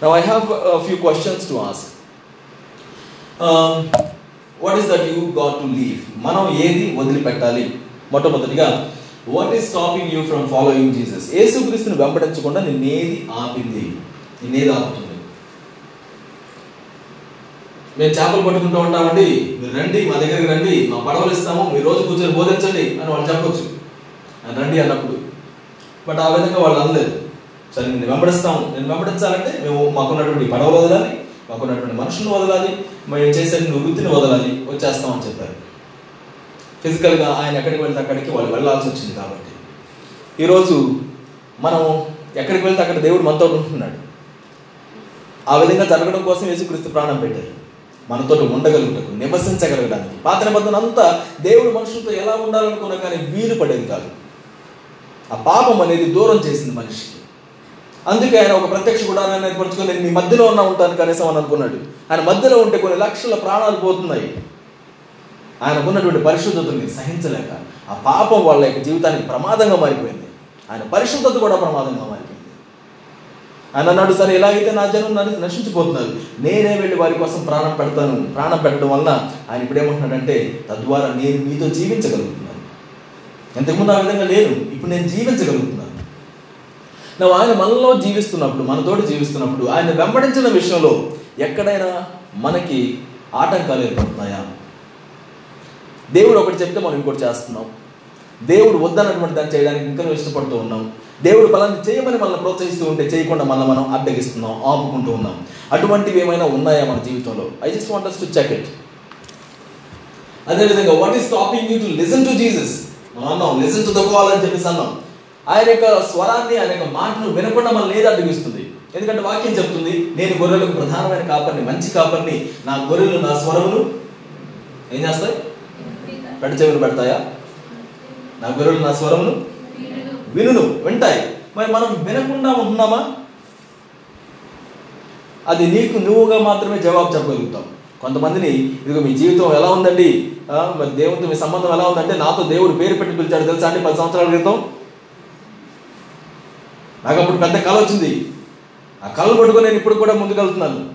Now 0.03 0.13
I 0.17 0.21
have 0.21 0.43
few 0.85 0.95
questions 1.05 1.45
to 1.49 1.55
ask 1.67 1.89
what 4.63 4.77
is 4.79 4.89
that 4.91 5.07
you 5.13 5.21
got 5.39 5.55
to 5.61 5.67
leave 5.77 6.01
మనం 6.25 6.43
ఏది 6.65 6.83
వదిలిపెట్టాలి? 6.97 7.65
మొట్టమొదటిగా 8.11 8.67
what 9.35 9.53
is 9.55 9.67
stopping 9.69 10.11
you 10.15 10.21
from 10.29 10.45
following 10.53 10.93
Jesus 10.97 11.27
యేసుక్రీస్తుని 11.35 11.97
వెంబడించకుండా 12.01 12.61
నిన్నేది 12.69 13.15
ఆపింది. 13.39 13.85
నిన్నేది 14.43 14.69
ఆపుతుంది. 14.77 15.02
మేము 17.99 18.11
చేపలు 18.11 18.41
పట్టుకుంటూ 18.41 18.79
ఉంటామండి. 18.79 19.57
మీరు 19.61 19.83
రండి 19.83 20.05
మా 20.05 20.19
దగ్గరికి 20.19 20.47
రండి. 20.47 20.87
మా 20.87 20.99
పడవలు 20.99 21.31
ఇస్తాము. 21.31 21.71
మీరు 21.73 21.85
రోజు 21.85 22.03
కూర్చొని 22.07 22.31
బోధించండి 22.31 23.01
అని 23.01 23.11
వాళ్ళు 23.11 23.33
చెప్పొచ్చు. 23.33 23.73
రండి 24.63 24.79
అన్నప్పుడు. 24.79 25.17
బట్ 26.07 26.19
ఆ 26.19 26.35
విధంగా 26.35 26.59
వాళ్ళు 26.59 26.79
అనలేదు. 26.79 27.21
సరే 27.75 27.85
నేను 27.85 28.11
వెంబడిస్తాము. 28.11 28.75
నేను 28.79 28.93
వెంబడించాలంటే 28.93 29.59
మేము 29.63 29.89
మాకున్నటువంటి 29.89 30.45
పడవలు 30.45 30.75
వదలాలి 30.75 31.19
మాకున్నటువంటి 31.49 31.95
మనుషులను 31.95 32.31
వదలాలి 32.31 32.77
మేము 33.07 33.23
చేసే 33.23 33.57
వృత్తిని 33.57 34.07
వదలాలి 34.07 34.51
వచ్చేస్తామని 34.51 35.27
చెప్పారు. 35.27 35.53
ఫిజికల్గా 36.83 37.33
ఆయన 37.33 37.57
ఎక్కడికి 37.57 37.83
వెళ్తే 37.83 37.99
అక్కడికి 37.99 38.31
వాళ్ళు 38.31 38.53
వెళ్ళాల్సి 38.53 38.87
వచ్చింది 38.89 39.15
కాబట్టి. 39.15 39.51
ఈరోజు 40.43 40.99
మనం 41.59 42.01
ఎక్కడికి 42.35 42.65
వెళ్తే 42.65 42.81
అక్కడ 42.81 42.97
దేవుడు 42.97 43.23
మనతో 43.23 43.45
ఉంటున్నాడు. 43.45 44.13
ఆ 45.49 45.57
విధంగా 45.57 45.85
జరగడం 45.85 46.21
కోసం 46.21 46.49
యేసుక్రీస్తు 46.49 46.89
ప్రాణం 46.89 47.17
పెట్టారు. 47.17 47.62
మనతో 48.09 48.35
ఉండగలుగుటకు 48.35 49.15
నివసించగలగడానికి. 49.15 50.19
పాత 50.25 50.43
నిబంధన 50.43 50.75
అంతా 50.75 51.25
దేవుడు 51.41 51.69
మనుషులతో 51.69 52.11
ఎలా 52.11 52.35
ఉండాలనుకున్నా 52.35 52.95
కానీ 52.95 53.15
వీలు 53.15 53.59
పడేది 53.59 53.87
కాదు. 53.87 54.09
ఆ 55.33 55.43
పాపం 55.43 55.81
అనేది 55.81 56.05
దూరం 56.05 56.35
చేసింది 56.35 56.75
మనిషికి. 56.75 57.13
అందుకే 58.07 58.37
ఆయన 58.37 58.51
ఒక 58.51 58.69
ప్రత్యక్ష 58.69 59.09
గుడారాన్ని 59.09 59.49
ఏర్పరచుకొని 59.49 59.87
నేను 59.87 60.01
మీ 60.01 60.09
మధ్యలో 60.09 60.45
ఉన్నా 60.45 60.63
ఉంటాను 60.63 60.97
కనీసం 60.97 61.27
అని 61.27 61.37
అనుకున్నాడు. 61.37 61.77
ఆయన 62.11 62.21
మధ్యలో 62.21 62.57
ఉంటే 62.57 62.77
కొన్ని 62.77 62.99
లక్షల 62.99 63.35
ప్రాణాలు 63.35 63.75
పోతున్నాయి. 63.75 64.43
ఆయనకున్నటువంటి 65.63 66.19
పరిశుద్ధతని 66.19 66.89
సహించలేక 66.89 67.51
ఆ 67.89 67.93
పాపం 67.93 68.45
వాళ్ళ 68.45 68.65
యొక్క 68.65 68.81
జీవితానికి 68.81 69.27
ప్రమాదంగా 69.27 69.75
మారిపోయింది. 69.75 70.23
ఆయన 70.71 70.81
పరిశుద్ధత 70.81 71.37
కూడా 71.37 71.55
ప్రమాదంగా 71.55 72.05
మారిపోయింది. 72.05 72.32
ఆయన 73.75 73.89
అన్నాడు 73.89 74.13
సరే 74.13 74.35
ఎలాగైతే 74.35 74.71
నా 74.71 74.85
జనం 74.85 75.15
నన్ను 75.15 75.39
నశించిపోతున్నారు 75.39 76.11
నేనే 76.39 76.77
వెళ్ళి 76.77 76.95
వారి 76.95 77.13
కోసం 77.13 77.45
ప్రాణం 77.45 77.75
పెడతాను 77.79 78.33
ప్రాణం 78.33 78.57
పెట్టడం 78.63 78.89
వలన 78.89 79.31
ఆయన 79.51 79.61
ఇప్పుడేమంటున్నాడంటే 79.61 80.65
తద్వారా 80.69 81.07
నేను 81.07 81.45
మీతో 81.45 81.69
జీవించగలుగుతున్నాను. 81.69 82.43
ఇంతకుముందు 83.57 83.91
ఆ 83.91 83.99
విధంగా 83.99 84.23
లేను 84.23 84.51
ఇప్పుడు 84.51 84.91
నేను 84.91 85.07
జీవించగలుగుతున్నాను. 85.07 85.83
నువ్వు 87.21 87.37
ఆయన 87.37 87.53
మనలో 87.53 87.93
జీవిస్తున్నప్పుడు 87.93 88.63
మనతోటి 88.63 89.07
జీవిస్తున్నప్పుడు 89.07 89.67
ఆయన 89.69 89.91
వెంబడించిన 89.91 90.47
విషయంలో 90.47 91.11
ఎక్కడైనా 91.39 92.03
మనకి 92.35 92.97
ఆటంకాలు 93.35 93.81
ఏర్పడుతున్నాయా 93.81 94.45
దేవుడు 96.13 96.37
ఒకటి 96.39 96.55
చెప్తే 96.55 96.79
మనం 96.79 96.95
ఇంకోటి 96.95 97.23
చేస్తున్నాం. 97.23 97.65
దేవుడు 98.43 98.77
వద్దన్నటువంటి 98.77 99.35
దాన్ని 99.35 99.55
చేయడానికి 99.55 99.85
ఇంకా 99.85 100.03
ఇష్టపడుతూ 100.03 100.55
ఉన్నాం. 100.55 100.91
దేవుడు 101.21 101.47
పలాన్ని 101.53 101.79
చేయమని 101.87 102.17
మనల్ని 102.17 102.37
ప్రోత్సహిస్తూ 102.37 102.85
ఉంటే 102.85 103.03
చేయకుండా 103.03 103.43
మనల్ని 103.43 103.67
మనం 103.71 103.93
అడ్డగిస్తున్నాం 103.95 104.55
ఆపుకుంటూ 104.71 105.11
ఉన్నాం. 105.11 105.35
అటువంటివి 105.71 106.19
ఏమైనా 106.21 106.45
ఉన్నాయా 106.45 106.85
మన 106.85 106.99
జీవితంలో? 107.07 107.45
I 107.63 107.69
just 107.71 107.91
want 107.91 108.19
to 108.21 108.39
check 108.39 108.51
it 108.51 108.69
అదేవిధంగా 110.49 110.93
what 111.01 111.15
is 111.17 111.27
stopping 111.27 111.71
you 111.71 111.77
to 111.79 111.89
listen 112.01 112.25
to 112.25 112.33
Jesus 112.41 112.73
మనం 113.15 113.27
అన్నాం 113.33 113.61
లిసన్ 113.63 113.85
టు 113.85 113.91
ద 113.99 114.03
కాల్ 114.13 114.31
అని 114.33 114.43
చెప్పేసి 114.45 114.67
అన్నాం. 114.67 114.91
ఆయన 115.47 115.67
యొక్క 115.69 115.87
స్వరాన్ని 116.11 116.55
ఆయన 116.57 116.71
యొక్క 116.71 116.87
మాటను 116.97 117.29
వినకుండా 117.29 117.71
మనల్ని 117.71 117.97
ఏది 117.99 118.07
అడ్డగిస్తుంది? 118.07 118.63
ఎందుకంటే 118.95 119.21
వాక్యం 119.21 119.53
చెప్తుంది 119.57 119.93
నేను 120.15 120.33
గొర్రెలకు 120.41 120.71
ప్రధానమైన 120.71 121.23
కాపర్ని 121.27 121.61
మంచి 121.61 121.89
కాపర్ని 121.89 122.35
నా 122.65 122.73
గొర్రెలు 122.89 123.19
నా 123.27 123.39
స్వరములు 123.43 123.79
ఏం 124.93 125.01
చేస్తాయి? 125.05 125.35
పెద్ద 126.41 126.61
చెవులు 126.61 126.77
పెడతాయా? 126.77 127.17
నా 128.41 128.47
గొర్రెలు 128.57 128.79
నా 128.79 128.93
స్వరములు? 128.93 129.52
వినును 130.33 130.61
వింటాయి. 130.61 131.37
మరి 131.57 131.71
మనం 131.71 131.95
వినకుండా 132.03 132.49
ఉంటున్నామా? 132.49 133.11
అది 135.47 135.67
నీకు 135.67 135.97
నువ్వుగా 135.97 136.39
మాత్రమే 136.39 136.77
జవాబు 136.79 137.13
చెప్పగలుగుతాం. 137.15 137.63
కొంతమందిని 138.01 138.49
ఇదిగో 138.57 138.99
మీ 138.99 139.13
జీవితం 139.17 139.53
ఎలా 139.53 139.69
ఉందండి? 139.69 140.31
మరి 140.51 140.89
దేవునితో 140.89 141.27
మీ 141.27 141.35
సంబంధం 141.35 141.73
ఎలా 141.73 141.83
ఉందంటే 141.83 142.17
నాతో 142.17 142.43
దేవుడు 142.43 142.71
పేరు 142.71 142.93
పెట్టి 142.93 143.17
పిలిచాడు. 143.17 143.43
తెలుసా 143.43 143.69
అండి? 143.69 143.85
పది 143.85 143.97
సంవత్సరాల 143.97 144.25
క్రితం. 144.25 144.65
నాకు 147.05 147.19
అప్పుడు 147.21 147.37
పెద్ద 147.37 147.59
కళ 147.59 147.71
వచ్చింది. 147.71 148.31
ఆ 149.03 149.07
కళ్ళు 149.07 149.33
పట్టుకొని 149.33 149.65
నేను 149.65 149.77
ఇప్పుడు 149.77 149.93
కూడా 149.93 150.13
ముందుకెళ్తున్నాను. 150.13 150.89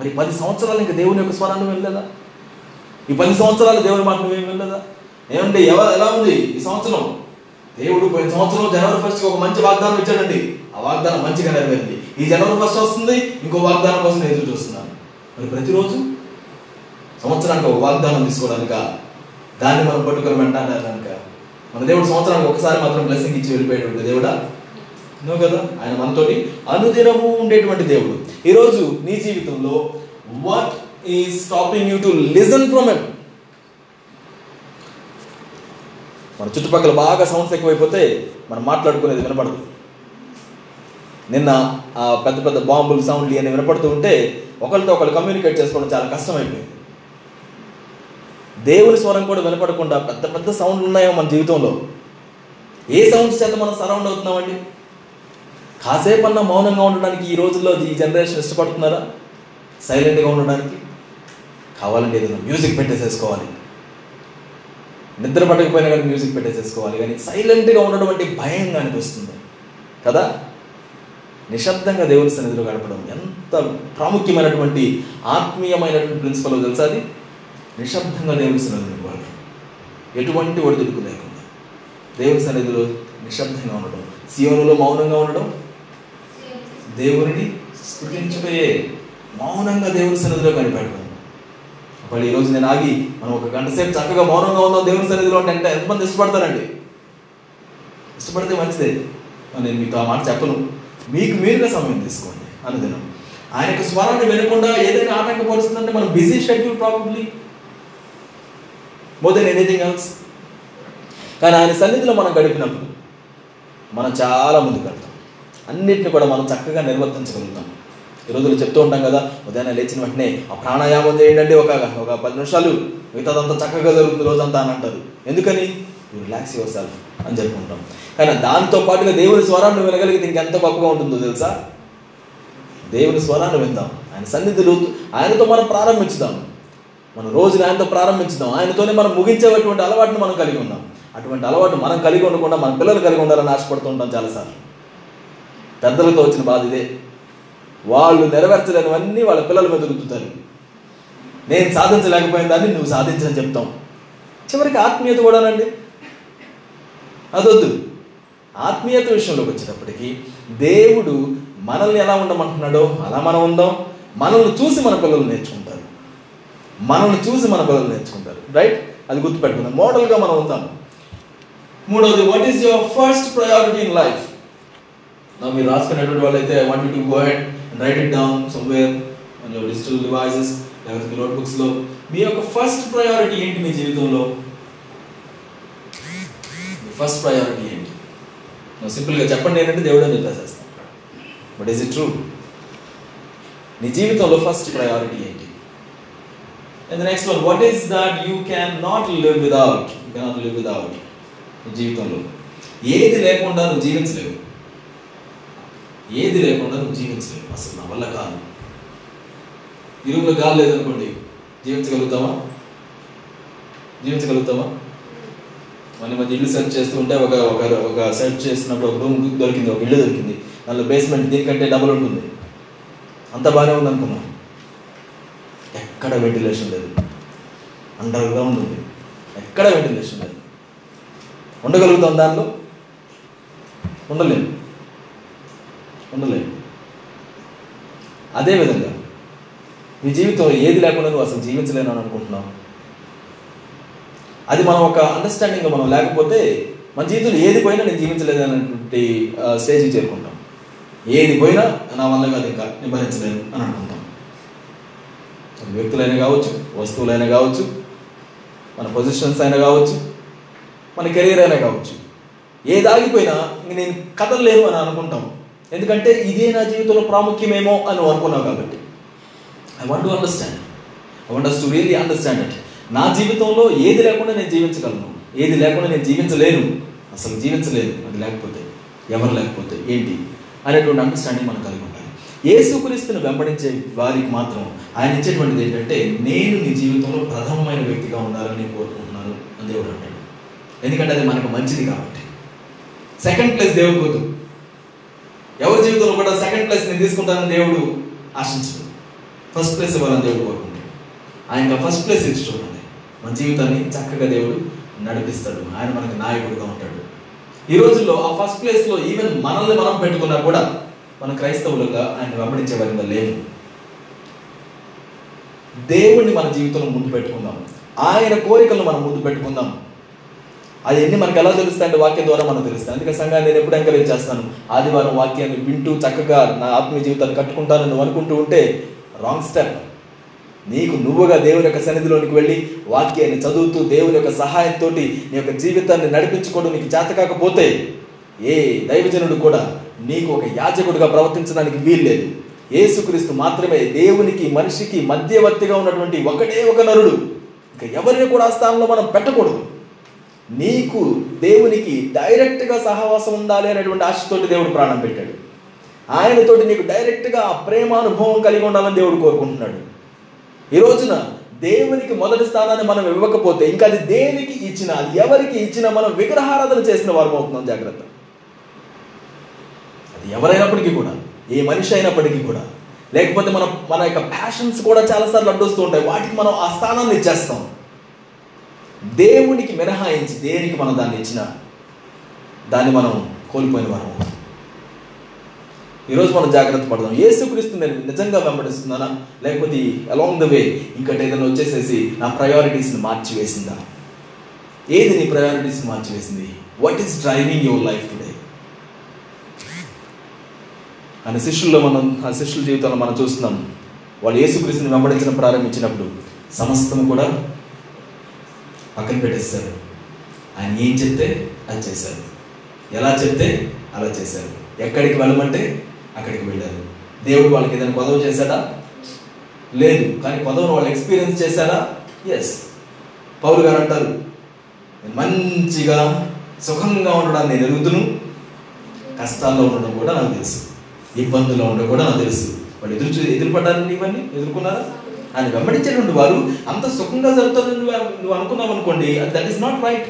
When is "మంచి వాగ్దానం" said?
9.38-9.98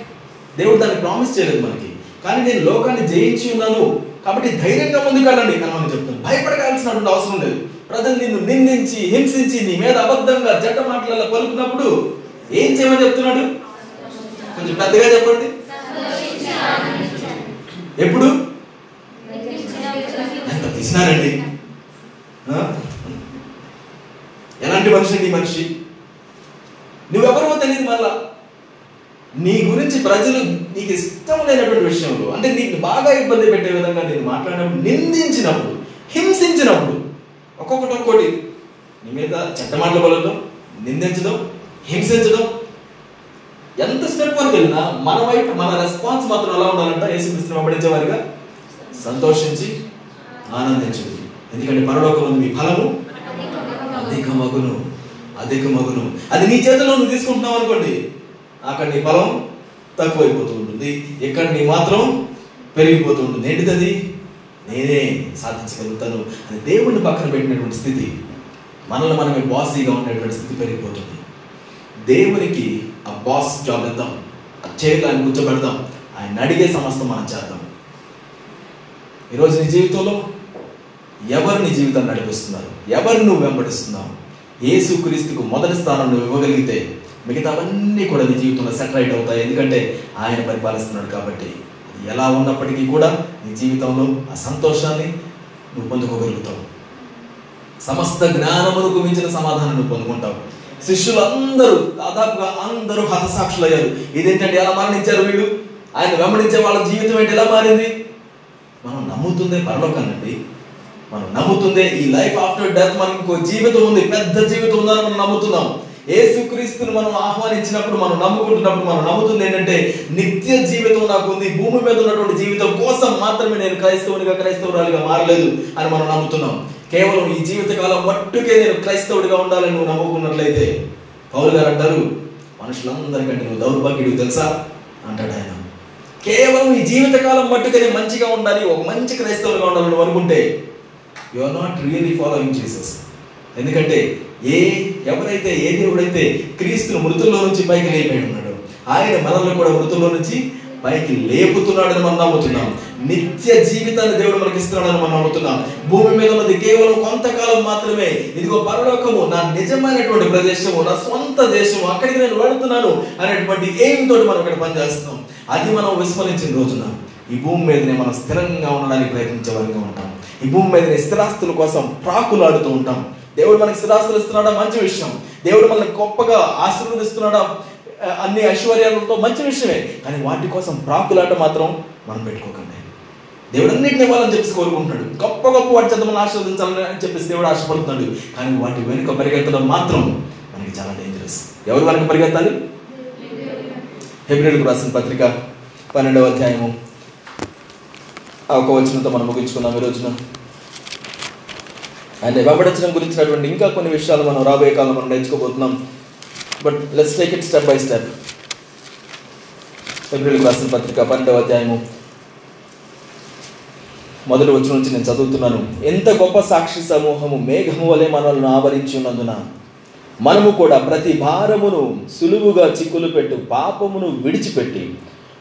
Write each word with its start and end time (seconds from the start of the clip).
దేవుడు 0.58 0.78
దాన్ని 0.82 1.00
ప్రామిస్ 1.00 1.34
చేయలేదు 1.38 1.60
మనకి. 1.66 1.90
కానీ 2.24 2.40
నేను 2.46 2.62
లోకాన్ని 2.70 3.08
జయించి 3.08 3.46
ఉన్నాను. 3.52 3.84
కాబట్టి 4.24 4.48
ధైర్యంగా 4.62 4.98
ముందుకెళ్ళండి 5.04 5.54
అని 5.56 5.74
మనం 5.74 5.90
చెప్తాను 5.92 6.22
భయపడగాల్సినటువంటి 6.22 7.10
అవసరం 7.10 7.38
లేదు. 7.44 7.58
ప్రజలు 7.90 8.16
నిన్ను 8.22 8.40
నిందించి 8.46 8.98
హింసించి 9.12 9.60
నీ 9.66 9.74
మీద 9.76 9.96
అబద్ధంగా 9.96 10.52
జట్ట 10.64 10.80
మాటలలో 10.88 11.26
పలుకున్నప్పుడు 11.34 11.88
ఏం 12.52 12.70
చేయమని 12.72 13.04
చెప్తున్నాడు? 13.06 13.44
కొంచెం 14.56 14.74
పెద్దగా 14.82 15.06
చెప్పండి. 15.14 15.48
ఎప్పుడు? 18.04 18.28
ఎంత 20.52 20.66
పిసినారండి 20.76 21.30
ఆ? 24.80 24.86
ఎలాంటి 24.86 25.08
మనిషి 25.08 25.24
నీ 25.24 25.30
మనిషి. 25.30 25.76
నువ్వెవరో 27.12 27.58
తెలియదు 27.58 27.82
మళ్ళా. 27.82 28.20
నీ 29.38 29.62
గురించి 29.64 30.00
ప్రజలు 30.00 30.38
నీకు 30.44 30.92
ఇష్టం 30.92 31.46
లేనటువంటి 31.46 31.84
విషయంలో 31.84 32.30
అంటే 32.30 32.52
నీకు 32.52 32.80
బాగా 32.80 33.12
ఇబ్బంది 33.12 33.50
పెట్టే 33.50 33.72
విధంగా 33.72 34.02
నేను 34.02 34.22
మాట్లాడినప్పుడు 34.22 34.82
నిందించినప్పుడు 34.82 35.76
హింసించినప్పుడు 36.10 37.04
ఒక్కొక్కటి 37.60 37.92
ఒక్కోటి 37.92 38.48
నీ 39.04 39.12
మీద 39.12 39.34
చెడ్డ 39.34 39.74
మాటలు 39.74 40.00
పలకడం 40.00 40.42
నిందించడం 40.84 41.50
హింసించడం. 41.86 42.48
ఎంత 43.78 44.10
స్టెప్ 44.10 44.38
వరకు 44.38 44.56
వెళ్ళినా 44.56 45.00
మన 45.02 45.14
వైపు 45.14 45.54
మన 45.54 45.80
రెస్పాన్స్ 45.82 46.26
మాత్రం 46.26 46.56
ఎలా 46.56 46.66
ఉండాలంటే? 46.66 47.14
యేసుక్రీస్తుని 47.14 47.58
వెంబడించే 47.58 48.24
సంతోషించి 49.04 49.80
ఆనందించండి. 50.54 51.22
ఎందుకంటే 51.54 51.92
పరలోకం 51.92 52.40
మీ 52.40 52.54
ఫలము. 52.54 53.09
అధిక 54.10 54.28
మగును 54.28 54.84
అధిక 55.40 55.66
మగును 55.66 56.18
అది 56.32 56.46
నీ 56.46 56.54
చేతిలో 56.54 56.96
నువ్వు 56.96 57.10
తీసుకుంటున్నావు 57.10 57.58
అనుకోండి 57.58 58.10
అక్కడ 58.66 58.94
నీ 58.94 59.00
బలం 59.00 59.48
తక్కువైపోతూ 59.98 60.54
ఉంటుంది. 60.54 61.18
ఇక్కడ 61.22 61.50
నీ 61.50 61.66
మాత్రం 61.66 62.28
పెరిగిపోతూ 62.76 63.22
ఉంటుంది. 63.22 63.48
ఏంటిది 63.48 63.70
అది? 63.70 64.14
నేనే 64.68 65.32
సాధించగలుగుతాను 65.36 66.24
అని 66.50 66.60
దేవుడిని 66.60 67.04
పక్కన 67.04 67.30
పెట్టినటువంటి 67.30 67.76
స్థితి. 67.76 68.18
మనల్ని 68.88 69.16
మనమే 69.16 69.38
బాసీగా 69.38 69.92
ఉండేటువంటి 69.92 70.34
స్థితి 70.34 70.54
పెరిగిపోతుంది. 70.54 71.16
దేవునికి 72.14 72.82
ఆ 73.08 73.22
బాస్ 73.26 73.66
జాబ్ 73.66 73.86
ఇద్దాం 73.86 74.18
ఆ 74.66 74.68
చైర్లో 74.84 75.08
ఆయన 75.08 75.24
కూర్చోబెడదాం. 75.24 75.88
ఆయన 76.20 76.40
అడిగే 76.40 76.72
సమస్తం 76.72 77.08
మనం 77.08 77.28
చేద్దాం. 77.32 77.60
ఈరోజు 79.34 79.60
నీ 79.60 79.70
జీవితంలో 79.70 80.24
ఎవరు 81.30 81.62
నీ 81.62 81.70
జీవితాన్ని 81.70 82.10
నడిపిస్తున్నారు? 82.10 82.79
ఎవరు 82.90 83.22
నువ్వు 83.22 83.46
వెంబడిస్తున్నావు? 83.46 84.20
యేసుక్రీస్తుకు 84.64 85.42
మొదటి 85.42 85.76
స్థానం 85.76 86.10
నువ్వు 86.10 86.26
ఇవ్వగలిగితే 86.26 86.98
మిగతావన్నీ 87.26 88.04
కూడా 88.04 88.22
నీ 88.22 88.38
జీవితంలో 88.38 88.72
సెటరైట్ 88.72 89.14
అవుతాయి. 89.14 89.42
ఎందుకంటే 89.42 90.00
ఆయన 90.18 90.42
పరిపాలిస్తున్నాడు 90.48 91.06
కాబట్టి 91.06 91.52
ఎలా 92.14 92.28
ఉన్నప్పటికీ 92.28 92.86
కూడా 92.86 93.26
నీ 93.46 93.56
జీవితంలో 93.56 94.22
ఆ 94.32 94.34
సంతోషాన్ని 94.34 95.06
నువ్వు 95.74 95.88
పొందుకోగలుగుతావు. 95.88 96.80
సమస్త 97.84 98.24
జ్ఞానమునకు 98.24 99.02
మించిన 99.02 99.28
సమాధానం 99.30 99.74
నువ్వు 99.76 99.94
పొందుకుంటావు. 99.94 100.60
శిష్యులందరూ 100.86 101.76
దాదాపుగా 101.76 102.56
అందరూ 102.62 103.02
హతసాక్షులయ్యారు. 103.02 104.18
ఇదేంటంటే 104.18 104.56
ఎలా 104.56 104.70
మరణించారు 104.70 105.22
వీళ్ళు? 105.22 105.58
ఆయన 105.96 106.24
వెంబడించే 106.24 106.62
వాళ్ళ 106.62 106.88
జీవితం 106.88 107.20
ఏంటి? 107.20 107.32
ఎలా 107.32 107.44
మారింది? 107.44 108.04
మనం 108.86 109.10
నమ్ముతుందే 109.10 109.62
పరలోకానండి 109.62 110.40
మనం 111.12 111.34
నమ్ముతుందే 111.34 111.88
ఈ 111.88 112.12
లైఫ్ 112.12 112.38
ఆఫ్టర్ 112.38 112.72
డెత్ 112.72 112.98
మనకి 112.98 113.18
ఇంకో 113.20 113.46
జీవితం 113.46 113.86
ఉంది 113.86 114.00
పెద్ద 114.00 114.46
జీవితం 114.46 114.78
ఉందని 114.78 114.96
మనం 114.96 115.18
నమ్ముతున్నాం. 115.18 115.78
ఏసుక్రీస్తుని 116.08 116.90
మనం 116.90 117.16
ఆహ్వానించినప్పుడు 117.16 117.96
మనం 117.96 118.20
నమ్ముకుంటున్నప్పుడు 118.20 118.84
మనం 118.84 119.04
నమ్ముతుంది 119.04 119.46
ఏంటంటే 119.46 120.06
నిత్య 120.10 120.66
జీవితం 120.66 121.08
నాకు 121.08 121.32
ఉంది 121.32 121.62
భూమి 121.62 121.82
మీద 121.82 121.98
ఉన్నటువంటి 121.98 122.44
జీవితం 122.44 122.66
కోసం 122.66 123.20
మాత్రమే 123.20 123.58
నేను 123.58 123.74
క్రైస్తవునిగా 123.74 124.32
క్రైస్తవురాలిగా 124.32 125.06
మారలేదు 125.06 125.58
అని 125.78 125.90
మనం 125.90 126.08
నమ్ముతున్నాం. 126.08 126.68
కేవలం 126.92 127.36
ఈ 127.36 127.44
జీవితకాలం 127.44 128.06
మట్టుకే 128.06 128.58
నేను 128.60 128.72
క్రైస్తవుడిగా 128.72 129.36
ఉండాలని 129.36 129.70
నువ్వు 129.70 129.86
నమ్ముకున్నట్లయితే 129.86 130.86
పౌలు 131.34 131.50
గారు 131.50 131.68
అంటారు 131.68 132.12
మనుషులందరికంటే 132.62 133.44
నువ్వు 133.44 133.60
దౌర్భాగ్యుడు 133.60 134.16
తెలుసా? 134.16 134.64
అంటాడు 135.08 135.32
ఆయన. 135.32 135.52
కేవలం 136.24 136.74
ఈ 136.74 136.86
జీవితకాలం 136.86 137.50
మట్టుకే 137.50 137.80
నేను 137.80 137.98
మంచిగా 137.98 138.34
ఉండాలి 138.34 138.66
ఒక 138.66 138.86
మంచి 138.88 139.16
క్రైస్తవులుగా 139.16 139.66
ఉండాలని 139.66 139.88
నువ్వు 139.88 140.04
అనుకుంటే 140.04 140.64
you 141.36 141.42
are 141.42 141.54
not 141.54 141.90
really 141.90 142.16
following 142.16 142.54
Jesus 142.54 142.92
ఎందుకంటే 143.58 144.20
ఏ 144.44 144.58
ఎవరైతే 145.06 145.50
ఏ 145.56 145.76
దేవుడైతే 145.76 146.44
క్రీస్తును 146.58 146.98
మృతుల్లో 146.98 147.40
నుంచి 147.40 147.62
పైకి 147.62 147.90
లేపై 147.90 148.16
ఉన్నాడు 148.16 148.54
ఆయన 148.90 149.28
మనల్ని 149.28 149.54
కూడా 149.54 149.70
మృతుల్లో 149.70 150.08
నుంచి 150.08 150.52
పైకి 150.84 151.16
లేపుతున్నాడని 151.16 152.04
మనం 152.04 152.18
నమ్ముతున్నాం. 152.18 152.78
నిత్య 153.06 153.64
జీవితాన్ని 153.64 154.18
దేవుడు 154.18 154.38
మనకి 154.38 154.56
ఇస్తున్నాడని 154.56 155.02
మనం 155.02 155.12
నమ్ముతున్నాం. 155.12 155.64
భూమి 155.88 156.16
మీద 156.16 156.30
ఉన్నది 156.30 156.54
కేవలం 156.54 157.02
కొంతకాలం 157.02 157.64
మాత్రమే. 157.64 158.06
ఇదిగో 158.36 158.58
పరలోకము 158.58 159.26
నా 159.34 159.54
నిజమైనటువంటి 159.60 160.28
ప్రదేశము 160.28 160.82
నా 160.82 160.96
సొంత 160.96 161.50
దేశము 161.50 161.86
అక్కడికి 161.86 162.18
నేను 162.18 162.34
వెళుతున్నాను 162.34 163.02
అనేటువంటి 163.20 163.84
ఏం 163.84 164.08
తోటి 164.08 164.28
మనం 164.28 164.40
ఇక్కడ 164.40 164.54
పనిచేస్తున్నాం? 164.54 165.24
అది 165.50 165.72
మనం 165.72 165.98
విస్మరించిన 165.98 166.56
రోజున 166.56 166.84
ఈ 167.32 167.38
భూమి 167.38 167.66
మీదనే 167.66 167.92
మనం 167.92 168.12
స్థిరంగా 168.12 168.70
ఉండడానికి 168.70 169.10
ప్రయత్నించే 169.10 169.54
వారిగా 169.54 169.78
ఉంటాం. 169.78 170.06
ఈ 170.46 170.50
భూమి 170.50 170.72
మీదనే 170.72 170.96
స్థిరాస్తుల 170.96 171.50
కోసం 171.50 171.96
ప్రాకులాడుతూ 172.04 172.70
ఉంటాం. 172.70 173.14
దేవుడు 173.36 173.58
మనకి 173.58 173.76
స్థిరాస్తులు 173.76 174.18
ఇస్తున్నాడా? 174.18 174.50
మంచి 174.50 174.80
విషయం. 174.80 175.20
దేవుడు 175.44 175.68
మనల్ని 175.68 175.88
గొప్పగా 175.88 176.38
ఆశీర్వదిస్తున్నాడా? 176.38 177.56
అన్ని 178.22 178.50
ఐశ్వర్యాలతో 178.52 179.16
మంచి 179.16 179.42
విషయమే. 179.42 179.88
కానీ 180.04 180.24
వాటి 180.24 180.48
కోసం 180.48 180.74
ప్రాకులాట 180.74 181.38
మాత్రం 181.38 181.84
మనం 182.08 182.24
పెట్టుకోకండి. 182.24 182.66
దేవుడు 183.56 183.74
అన్నింటిని 183.74 184.04
ఇవ్వాలని 184.04 184.32
చెప్పేసి 184.32 184.54
కోరుకుంటున్నాడు. 184.54 185.22
గొప్ప 185.22 185.48
గొప్ప 185.48 185.72
వాటి 185.72 185.94
చేత 185.94 186.04
మనం 186.04 186.18
ఆశీర్వదించాలని 186.18 186.88
అని 186.88 187.06
చెప్పేసి 187.06 187.28
దేవుడు 187.28 187.46
ఆశపడుతున్నాడు. 187.46 188.36
కానీ 188.36 188.56
వాటి 188.56 188.80
వెనుక 188.80 189.18
పరిగెత్తడం 189.18 189.68
మాత్రం 189.68 190.30
మనకి 190.58 190.80
చాలా 190.80 190.92
డేంజరస్ 190.92 191.40
ఎవరు 191.68 191.84
వెనక 191.84 192.08
పరిగెత్తాలి? 192.08 192.50
హెబ్రిల్కు 194.30 194.68
రాసిన 194.68 194.88
పత్రిక 194.88 195.38
పన్నెండవ 195.94 196.24
అధ్యాయము. 196.24 196.89
ఆ 198.50 198.56
ఒక 198.56 198.70
వచనంతో 198.70 199.10
మనం 199.10 199.26
ముగించుకుందాం 199.26 199.76
ఈ 199.76 199.80
రోజున. 199.80 200.08
ఆయన 202.24 202.34
వెంబడించడం 202.34 202.94
గురించినటువంటి 202.94 203.48
ఇంకా 203.48 203.68
కొన్ని 203.68 203.92
విషయాలు 203.92 204.22
మనం 204.22 204.42
రాబోయే 204.42 204.74
కాలంలో 204.74 205.00
మనం 205.00 205.08
నేర్చుకోబోతున్నాం. 205.08 205.86
But 206.64 206.80
let's 206.94 207.16
take 207.16 207.34
it 207.34 207.44
step 207.44 207.64
by 207.64 207.78
step 207.78 208.08
ఫిబ్రవరికి 210.10 210.44
రాసిన 210.44 210.66
పత్రిక 210.66 211.00
పన్నెండవ 211.00 211.40
అధ్యాయము. 211.40 211.86
మొదటి 214.28 214.50
వచ్చిన 214.50 214.74
నుంచి 214.74 214.90
నేను 214.90 215.04
చదువుతున్నాను. 215.04 215.84
ఎంత 215.84 216.08
గొప్ప 216.08 216.40
సాక్షి 216.40 216.82
సమూహము 216.82 217.36
మేఘము 217.36 217.92
వలె 217.92 218.08
మనల్ని 218.08 218.46
ఆవరించి 218.46 218.96
ఉన్నందున 218.96 219.34
మనము 220.20 220.50
కూడా 220.50 220.78
ప్రతి 220.78 221.12
భారమును 221.12 222.06
సులువుగా 222.20 222.66
చిక్కులు 222.72 223.08
పెట్టు 223.08 223.36
పాపమును 223.36 224.06
విడిచిపెట్టి 224.06 224.94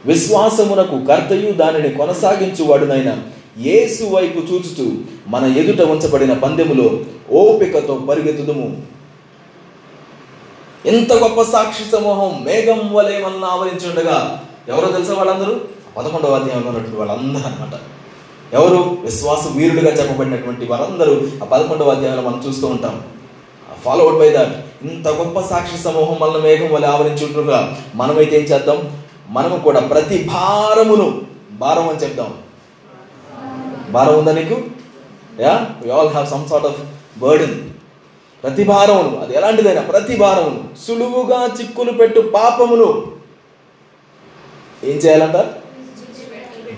విశ్వాసమునకు 0.06 1.06
కర్తయు 1.06 1.52
దానిని 1.52 1.90
కొనసాగించువాడునైన 1.90 3.18
యేసు 3.58 4.04
వైపు 4.04 4.40
చూచుతూ 4.40 4.92
మన 5.28 5.58
ఎదుట 5.58 5.82
ఉంచబడిన 5.82 6.34
పందెములో 6.34 7.00
ఓపికతో 7.36 7.96
పరిగెత్తుదుము. 7.96 8.82
ఎంత 10.86 11.14
గొప్ప 11.14 11.42
సాక్షి 11.42 11.92
సమూహం 11.92 12.44
మేఘం 12.44 12.94
వలె 12.94 13.22
వలన 13.22 13.46
ఆవరించి 13.46 13.90
ఉండగా 13.90 14.44
ఎవరో 14.68 14.92
తెలుసా 14.92 15.14
వాళ్ళందరూ? 15.14 15.60
పదకొండవ 15.98 16.36
అధ్యాయంలో 16.36 16.70
ఉన్నటువంటి 16.70 16.98
వాళ్ళందరూ 16.98 17.44
అనమాట 17.44 17.80
ఎవరు? 18.54 18.98
విశ్వాస 19.02 19.48
వీరుడుగా 19.56 19.92
చెప్పబడినటువంటి 19.92 20.66
వారందరూ 20.66 21.22
ఆ 21.44 21.46
పదకొండవ 21.46 21.90
అధ్యాయంలో 21.90 22.22
మనం 22.22 22.44
చూస్తూ 22.48 22.68
ఉంటాం. 22.68 23.04
ఫాలోవర్డ్ 23.86 24.20
బై 24.20 24.30
దాట్ 24.30 24.86
ఇంత 24.86 25.08
గొప్ప 25.08 25.40
సాక్షి 25.40 25.84
సమూహం 25.84 26.18
వలన 26.22 26.44
మేఘం 26.44 26.74
వల్ల 26.74 26.86
ఆవరించి 26.86 27.28
మనమైతే 27.96 28.38
ఏం 28.38 28.44
చేద్దాం? 28.44 29.09
మనము 29.30 29.60
కూడా 29.60 29.80
ప్రతి 29.80 30.24
భారమును 30.24 31.22
భారం 31.52 31.90
అని 31.90 31.98
చెప్దాం 31.98 32.34
భారం 33.92 34.20
ఉందా 34.20 34.32
నీకు? 34.32 34.62
Yeah? 35.40 35.70
We 35.84 35.92
all 35.92 36.08
have 36.08 36.28
some 36.28 36.48
sort 36.48 36.68
of 36.68 36.82
burden 37.20 37.70
ప్రతి 38.44 38.64
భారమును 38.64 39.20
అది 39.20 39.36
ఎలాంటిదైనా 39.36 39.82
ప్రతి 39.82 40.16
భారమును 40.16 40.64
సులువుగా 40.88 41.56
చిక్కులు 41.62 41.92
పెట్టు 41.92 42.20
పాపమును 42.22 43.12
ఏం 44.84 44.98
చేయాలంట? 44.98 45.36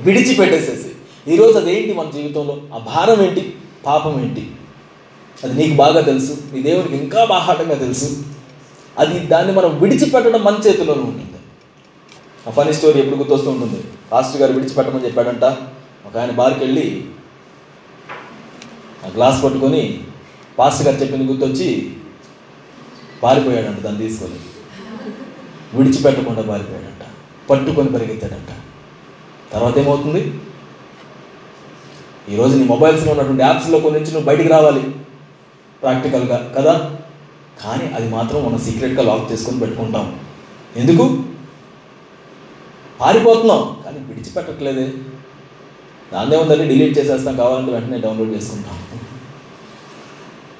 విడిచిపెట్టేసేసి. 0.01 0.91
ఈరోజు 1.33 1.57
అదేంటి 1.57 1.93
మన 1.93 2.09
జీవితంలో? 2.09 2.57
ఆ 2.73 2.77
భారం 2.77 3.25
ఏంటి? 3.25 3.55
పాపం 3.85 4.21
ఏంటి? 4.21 4.51
అది 5.43 5.63
నీకు 5.63 5.75
బాగా 5.75 6.01
తెలుసు. 6.01 6.37
నీ 6.53 6.61
దేవుడికి 6.61 6.97
ఇంకా 6.97 7.25
బాహాటంగా 7.25 7.75
తెలుసు. 7.75 8.23
అది 8.99 9.19
దాన్ని 9.19 9.53
మనం 9.53 9.79
విడిచిపెట్టడం 9.79 10.43
మన 10.43 10.59
చేతిలోనే 10.67 11.01
ఉంది. 11.01 11.25
ఆ 12.47 12.51
ఫనీ 12.51 12.73
స్టోరీ 12.73 12.99
ఎప్పుడు 12.99 13.15
గుర్తొస్తూ 13.15 13.49
ఉంటుంది. 13.49 13.83
పాస్టర్ 14.11 14.41
గారు 14.41 14.53
విడిచిపెట్టమని 14.53 15.05
చెప్పాడంట. 15.05 15.43
ఒక 16.07 16.17
ఆయన 16.17 16.31
బార్కి 16.31 16.59
వెళ్ళి 16.59 17.05
ఆ 19.05 19.09
గ్లాస్ 19.15 19.43
పట్టుకొని 19.43 20.03
పాస్టర్ 20.59 20.87
గారు 20.87 21.01
చెప్పింది 21.01 21.25
గుర్తొచ్చి 21.25 21.93
పారిపోయాడంట 23.23 23.79
దాన్ని 23.79 24.07
తీసుకొని. 24.07 24.33
విడిచిపెట్టకుండా 25.73 26.41
పారిపోయాడంట. 26.41 27.05
పట్టుకొని 27.49 27.89
పరిగెత్తాడంట. 27.89 28.47
తర్వాత 29.53 29.77
ఏమవుతుంది? 29.77 30.39
ఈరోజు 32.29 32.57
నీ 32.57 32.63
మొబైల్స్లో 32.63 33.11
ఉన్నటువంటి 33.11 33.43
యాప్స్లో 33.43 33.79
కొన్ని 33.79 33.99
నుంచి 33.99 34.11
నువ్వు 34.11 34.27
బయటికి 34.27 34.49
రావాలి. 34.49 34.95
ప్రాక్టికల్గా 35.81 36.53
కదా? 36.57 36.95
కానీ 37.63 37.87
అది 37.87 38.09
మాత్రం 38.09 38.45
మనం 38.45 38.57
సీక్రెట్గా 38.57 39.03
లాక్ 39.03 39.31
చేసుకొని 39.31 39.59
పెట్టుకుంటాం. 39.59 40.19
ఎందుకు? 40.77 41.23
పారిపోతున్నాం. 43.01 43.79
కానీ 43.85 43.99
విడిచిపెట్టట్లేదే. 43.99 44.93
దాన్నే 46.13 46.37
ఉందని 46.37 46.67
డిలీట్ 46.67 46.99
చేసేస్తాం 46.99 47.35
కావాలంటే 47.35 47.71
వెంటనే 47.71 47.99
డౌన్లోడ్ 47.99 48.31
చేసుకుంటాం. 48.31 48.77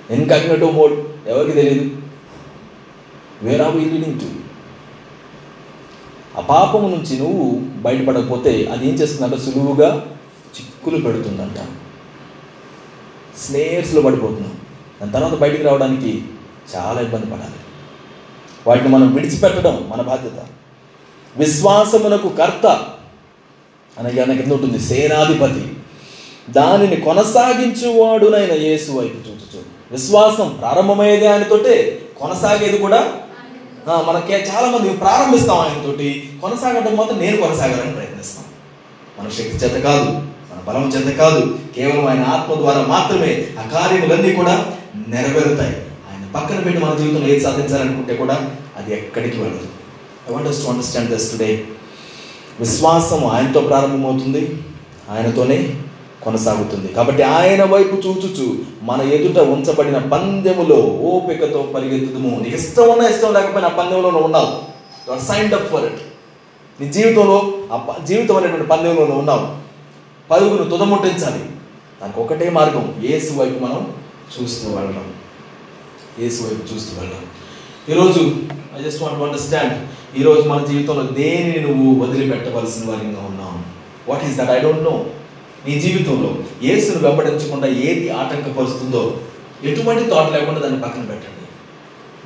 ఇన్కాగ్నేటో 0.10 0.72
మోడ్ 0.72 0.94
ఎవరికి 1.28 1.52
తెలియదు 1.52 2.02
వేర్ 3.42 3.62
ఆర్ 3.62 3.76
లీడింగ్ 3.76 4.20
టు 4.20 4.26
ఆ 6.38 6.42
పాపము 6.42 6.88
నుంచి 6.88 7.20
నువ్వు 7.20 7.60
బయటపడకపోతే 7.60 8.66
అది 8.66 8.88
ఏం 8.88 8.94
చేస్తుందంట? 8.94 9.36
సులువుగా 9.36 10.18
చిక్కులు 10.56 11.02
పెడుతుందంట. 11.02 11.58
స్నేహస్లో 13.40 14.02
పడిపోతున్నాం. 14.02 14.58
దాని 15.02 15.12
తర్వాత 15.12 15.34
బయటికి 15.34 15.64
రావడానికి 15.64 16.24
చాలా 16.76 17.02
ఇబ్బంది 17.02 17.26
పడాలి. 17.26 17.60
వాటిని 18.68 18.90
మనం 18.90 19.14
విడిచిపెట్టడం 19.14 19.90
మన 19.90 20.02
బాధ్యత. 20.02 20.46
విశ్వాసమునకు 21.38 22.30
కర్త 22.30 22.66
అనగా 23.98 24.24
కింద 24.24 24.52
ఉంటుంది? 24.52 24.80
సేనాధిపతి. 24.80 25.64
దానిని 26.50 26.98
కొనసాగించువాడునైన 27.02 28.54
యేసు 28.68 28.92
వైపు 28.92 29.18
చూచుచు 29.28 29.60
విశ్వాసం 29.92 30.50
ప్రారంభమయ్యేది 30.62 31.28
ఆయనతోటే 31.28 31.74
కొనసాగేది 32.20 32.78
కూడా 32.78 33.00
మనకే 34.08 34.38
చాలామంది 34.50 34.90
ప్రారంభిస్తాం 35.04 35.58
ఆయనతోటి 35.60 36.30
కొనసాగడం 36.42 36.96
మాత్రం 36.96 37.18
నేను 37.20 37.38
కొనసాగాలని 37.38 37.94
ప్రయత్నిస్తాం. 37.98 38.46
మన 39.20 39.28
శక్తి 39.30 39.56
చేత 39.64 39.84
కాదు 39.84 40.10
మన 40.50 40.60
బలం 40.68 40.86
చేత 40.90 41.18
కాదు 41.18 41.60
కేవలం 41.76 42.08
ఆయన 42.08 42.24
ఆత్మ 42.28 42.54
ద్వారా 42.62 42.82
మాత్రమే 42.88 43.32
ఆ 43.60 43.64
కార్యములన్నీ 43.74 44.34
కూడా 44.34 44.56
నెరవేరుతాయి. 45.08 45.76
ఆయన 46.10 46.24
పక్కన 46.36 46.60
పెట్టి 46.60 46.80
మన 46.86 46.98
జీవితంలో 46.98 47.28
ఏది 47.28 47.44
సాధించాలనుకుంటే 47.44 48.16
కూడా 48.16 48.36
అది 48.78 48.94
ఎక్కడికి 48.94 49.38
వెళ్ళదు. 49.42 49.71
I 50.30 50.34
want 50.34 50.64
to 50.64 50.70
understand 50.70 51.10
this 51.10 51.32
today 51.32 51.68
విశ్వాసం 52.60 53.26
ఆయనతో 53.26 53.62
ప్రారంభమవుతుంది 53.62 54.62
ఆయనతోనే 55.10 55.76
కొనసాగుతుంది. 56.24 56.88
కాబట్టి 56.88 57.24
ఆయన 57.24 57.64
వైపు 57.64 57.96
చూచుచు 57.96 58.60
మన 58.84 59.02
ఎదుట 59.02 59.38
ఉంచబడిన 59.38 59.98
పందెములో 59.98 60.76
ఓపికతో 60.76 61.72
పరిగెత్తుదము. 61.76 62.30
నీకు 62.30 62.56
ఇష్టం 62.56 62.90
ఉన్నా 62.90 63.08
ఇష్టం 63.08 63.34
లేకపోయినా 63.34 63.70
ఆ 63.70 63.72
పందెంలో 63.72 64.10
నువ్వు 64.10 64.26
ఉన్నావు 64.26 64.72
సైన్డ్ 65.20 65.54
అప్ 65.54 65.72
ఫర్ 65.72 65.86
ఇట్ 65.86 66.02
నీ 66.82 66.92
జీవితంలో 66.92 67.54
ఆ 67.72 67.78
ప- 67.78 68.06
జీవితం 68.06 68.36
అనేటువంటి 68.36 68.68
పందెంలో 68.68 69.06
ఉన్నావు. 69.06 69.48
పరుగును 70.32 70.70
తుదముట్టించాలి. 70.70 71.46
దానికి 72.02 72.20
ఒకటే 72.20 72.50
మార్గం. 72.50 72.96
ఏసు 73.04 73.34
వైపు 73.34 73.64
మనం 73.64 73.94
చూస్తూ 74.42 74.70
వెళ్ళడం. 74.70 75.14
ఏసు 76.20 76.44
వైపు 76.44 76.74
చూస్తూ 76.74 77.02
వెళ్ళడం. 77.02 77.22
ఈరోజు 77.90 78.36
ఐ 78.80 78.90
జస్ట్ 78.90 79.04
వాంట్ 79.04 79.22
అండర్స్టాండ్ 79.22 79.88
ఈరోజు 80.20 80.50
మన 80.50 80.66
జీవితంలో 80.66 81.04
దేనిని 81.04 81.60
నువ్వు 81.68 82.06
వదిలిపెట్టవలసిన 82.06 82.92
వారిగా 82.92 83.20
ఉన్నావు? 83.20 83.60
What 84.12 84.24
is 84.24 84.38
that 84.38 84.50
I 84.50 84.60
don't 84.60 84.84
know 84.84 85.06
నీ 85.68 85.80
జీవితంలో 85.80 86.36
ఏసును 86.64 87.08
వెంబడించకుండా 87.08 87.68
ఏది 87.68 88.10
ఆటంకపరుస్తుందో 88.10 89.18
ఎటువంటి 89.64 90.10
థాట్ 90.10 90.34
లేకుండా 90.34 90.60
దాన్ని 90.60 90.82
పక్కన 90.82 91.02
పెట్టండి. 91.02 91.48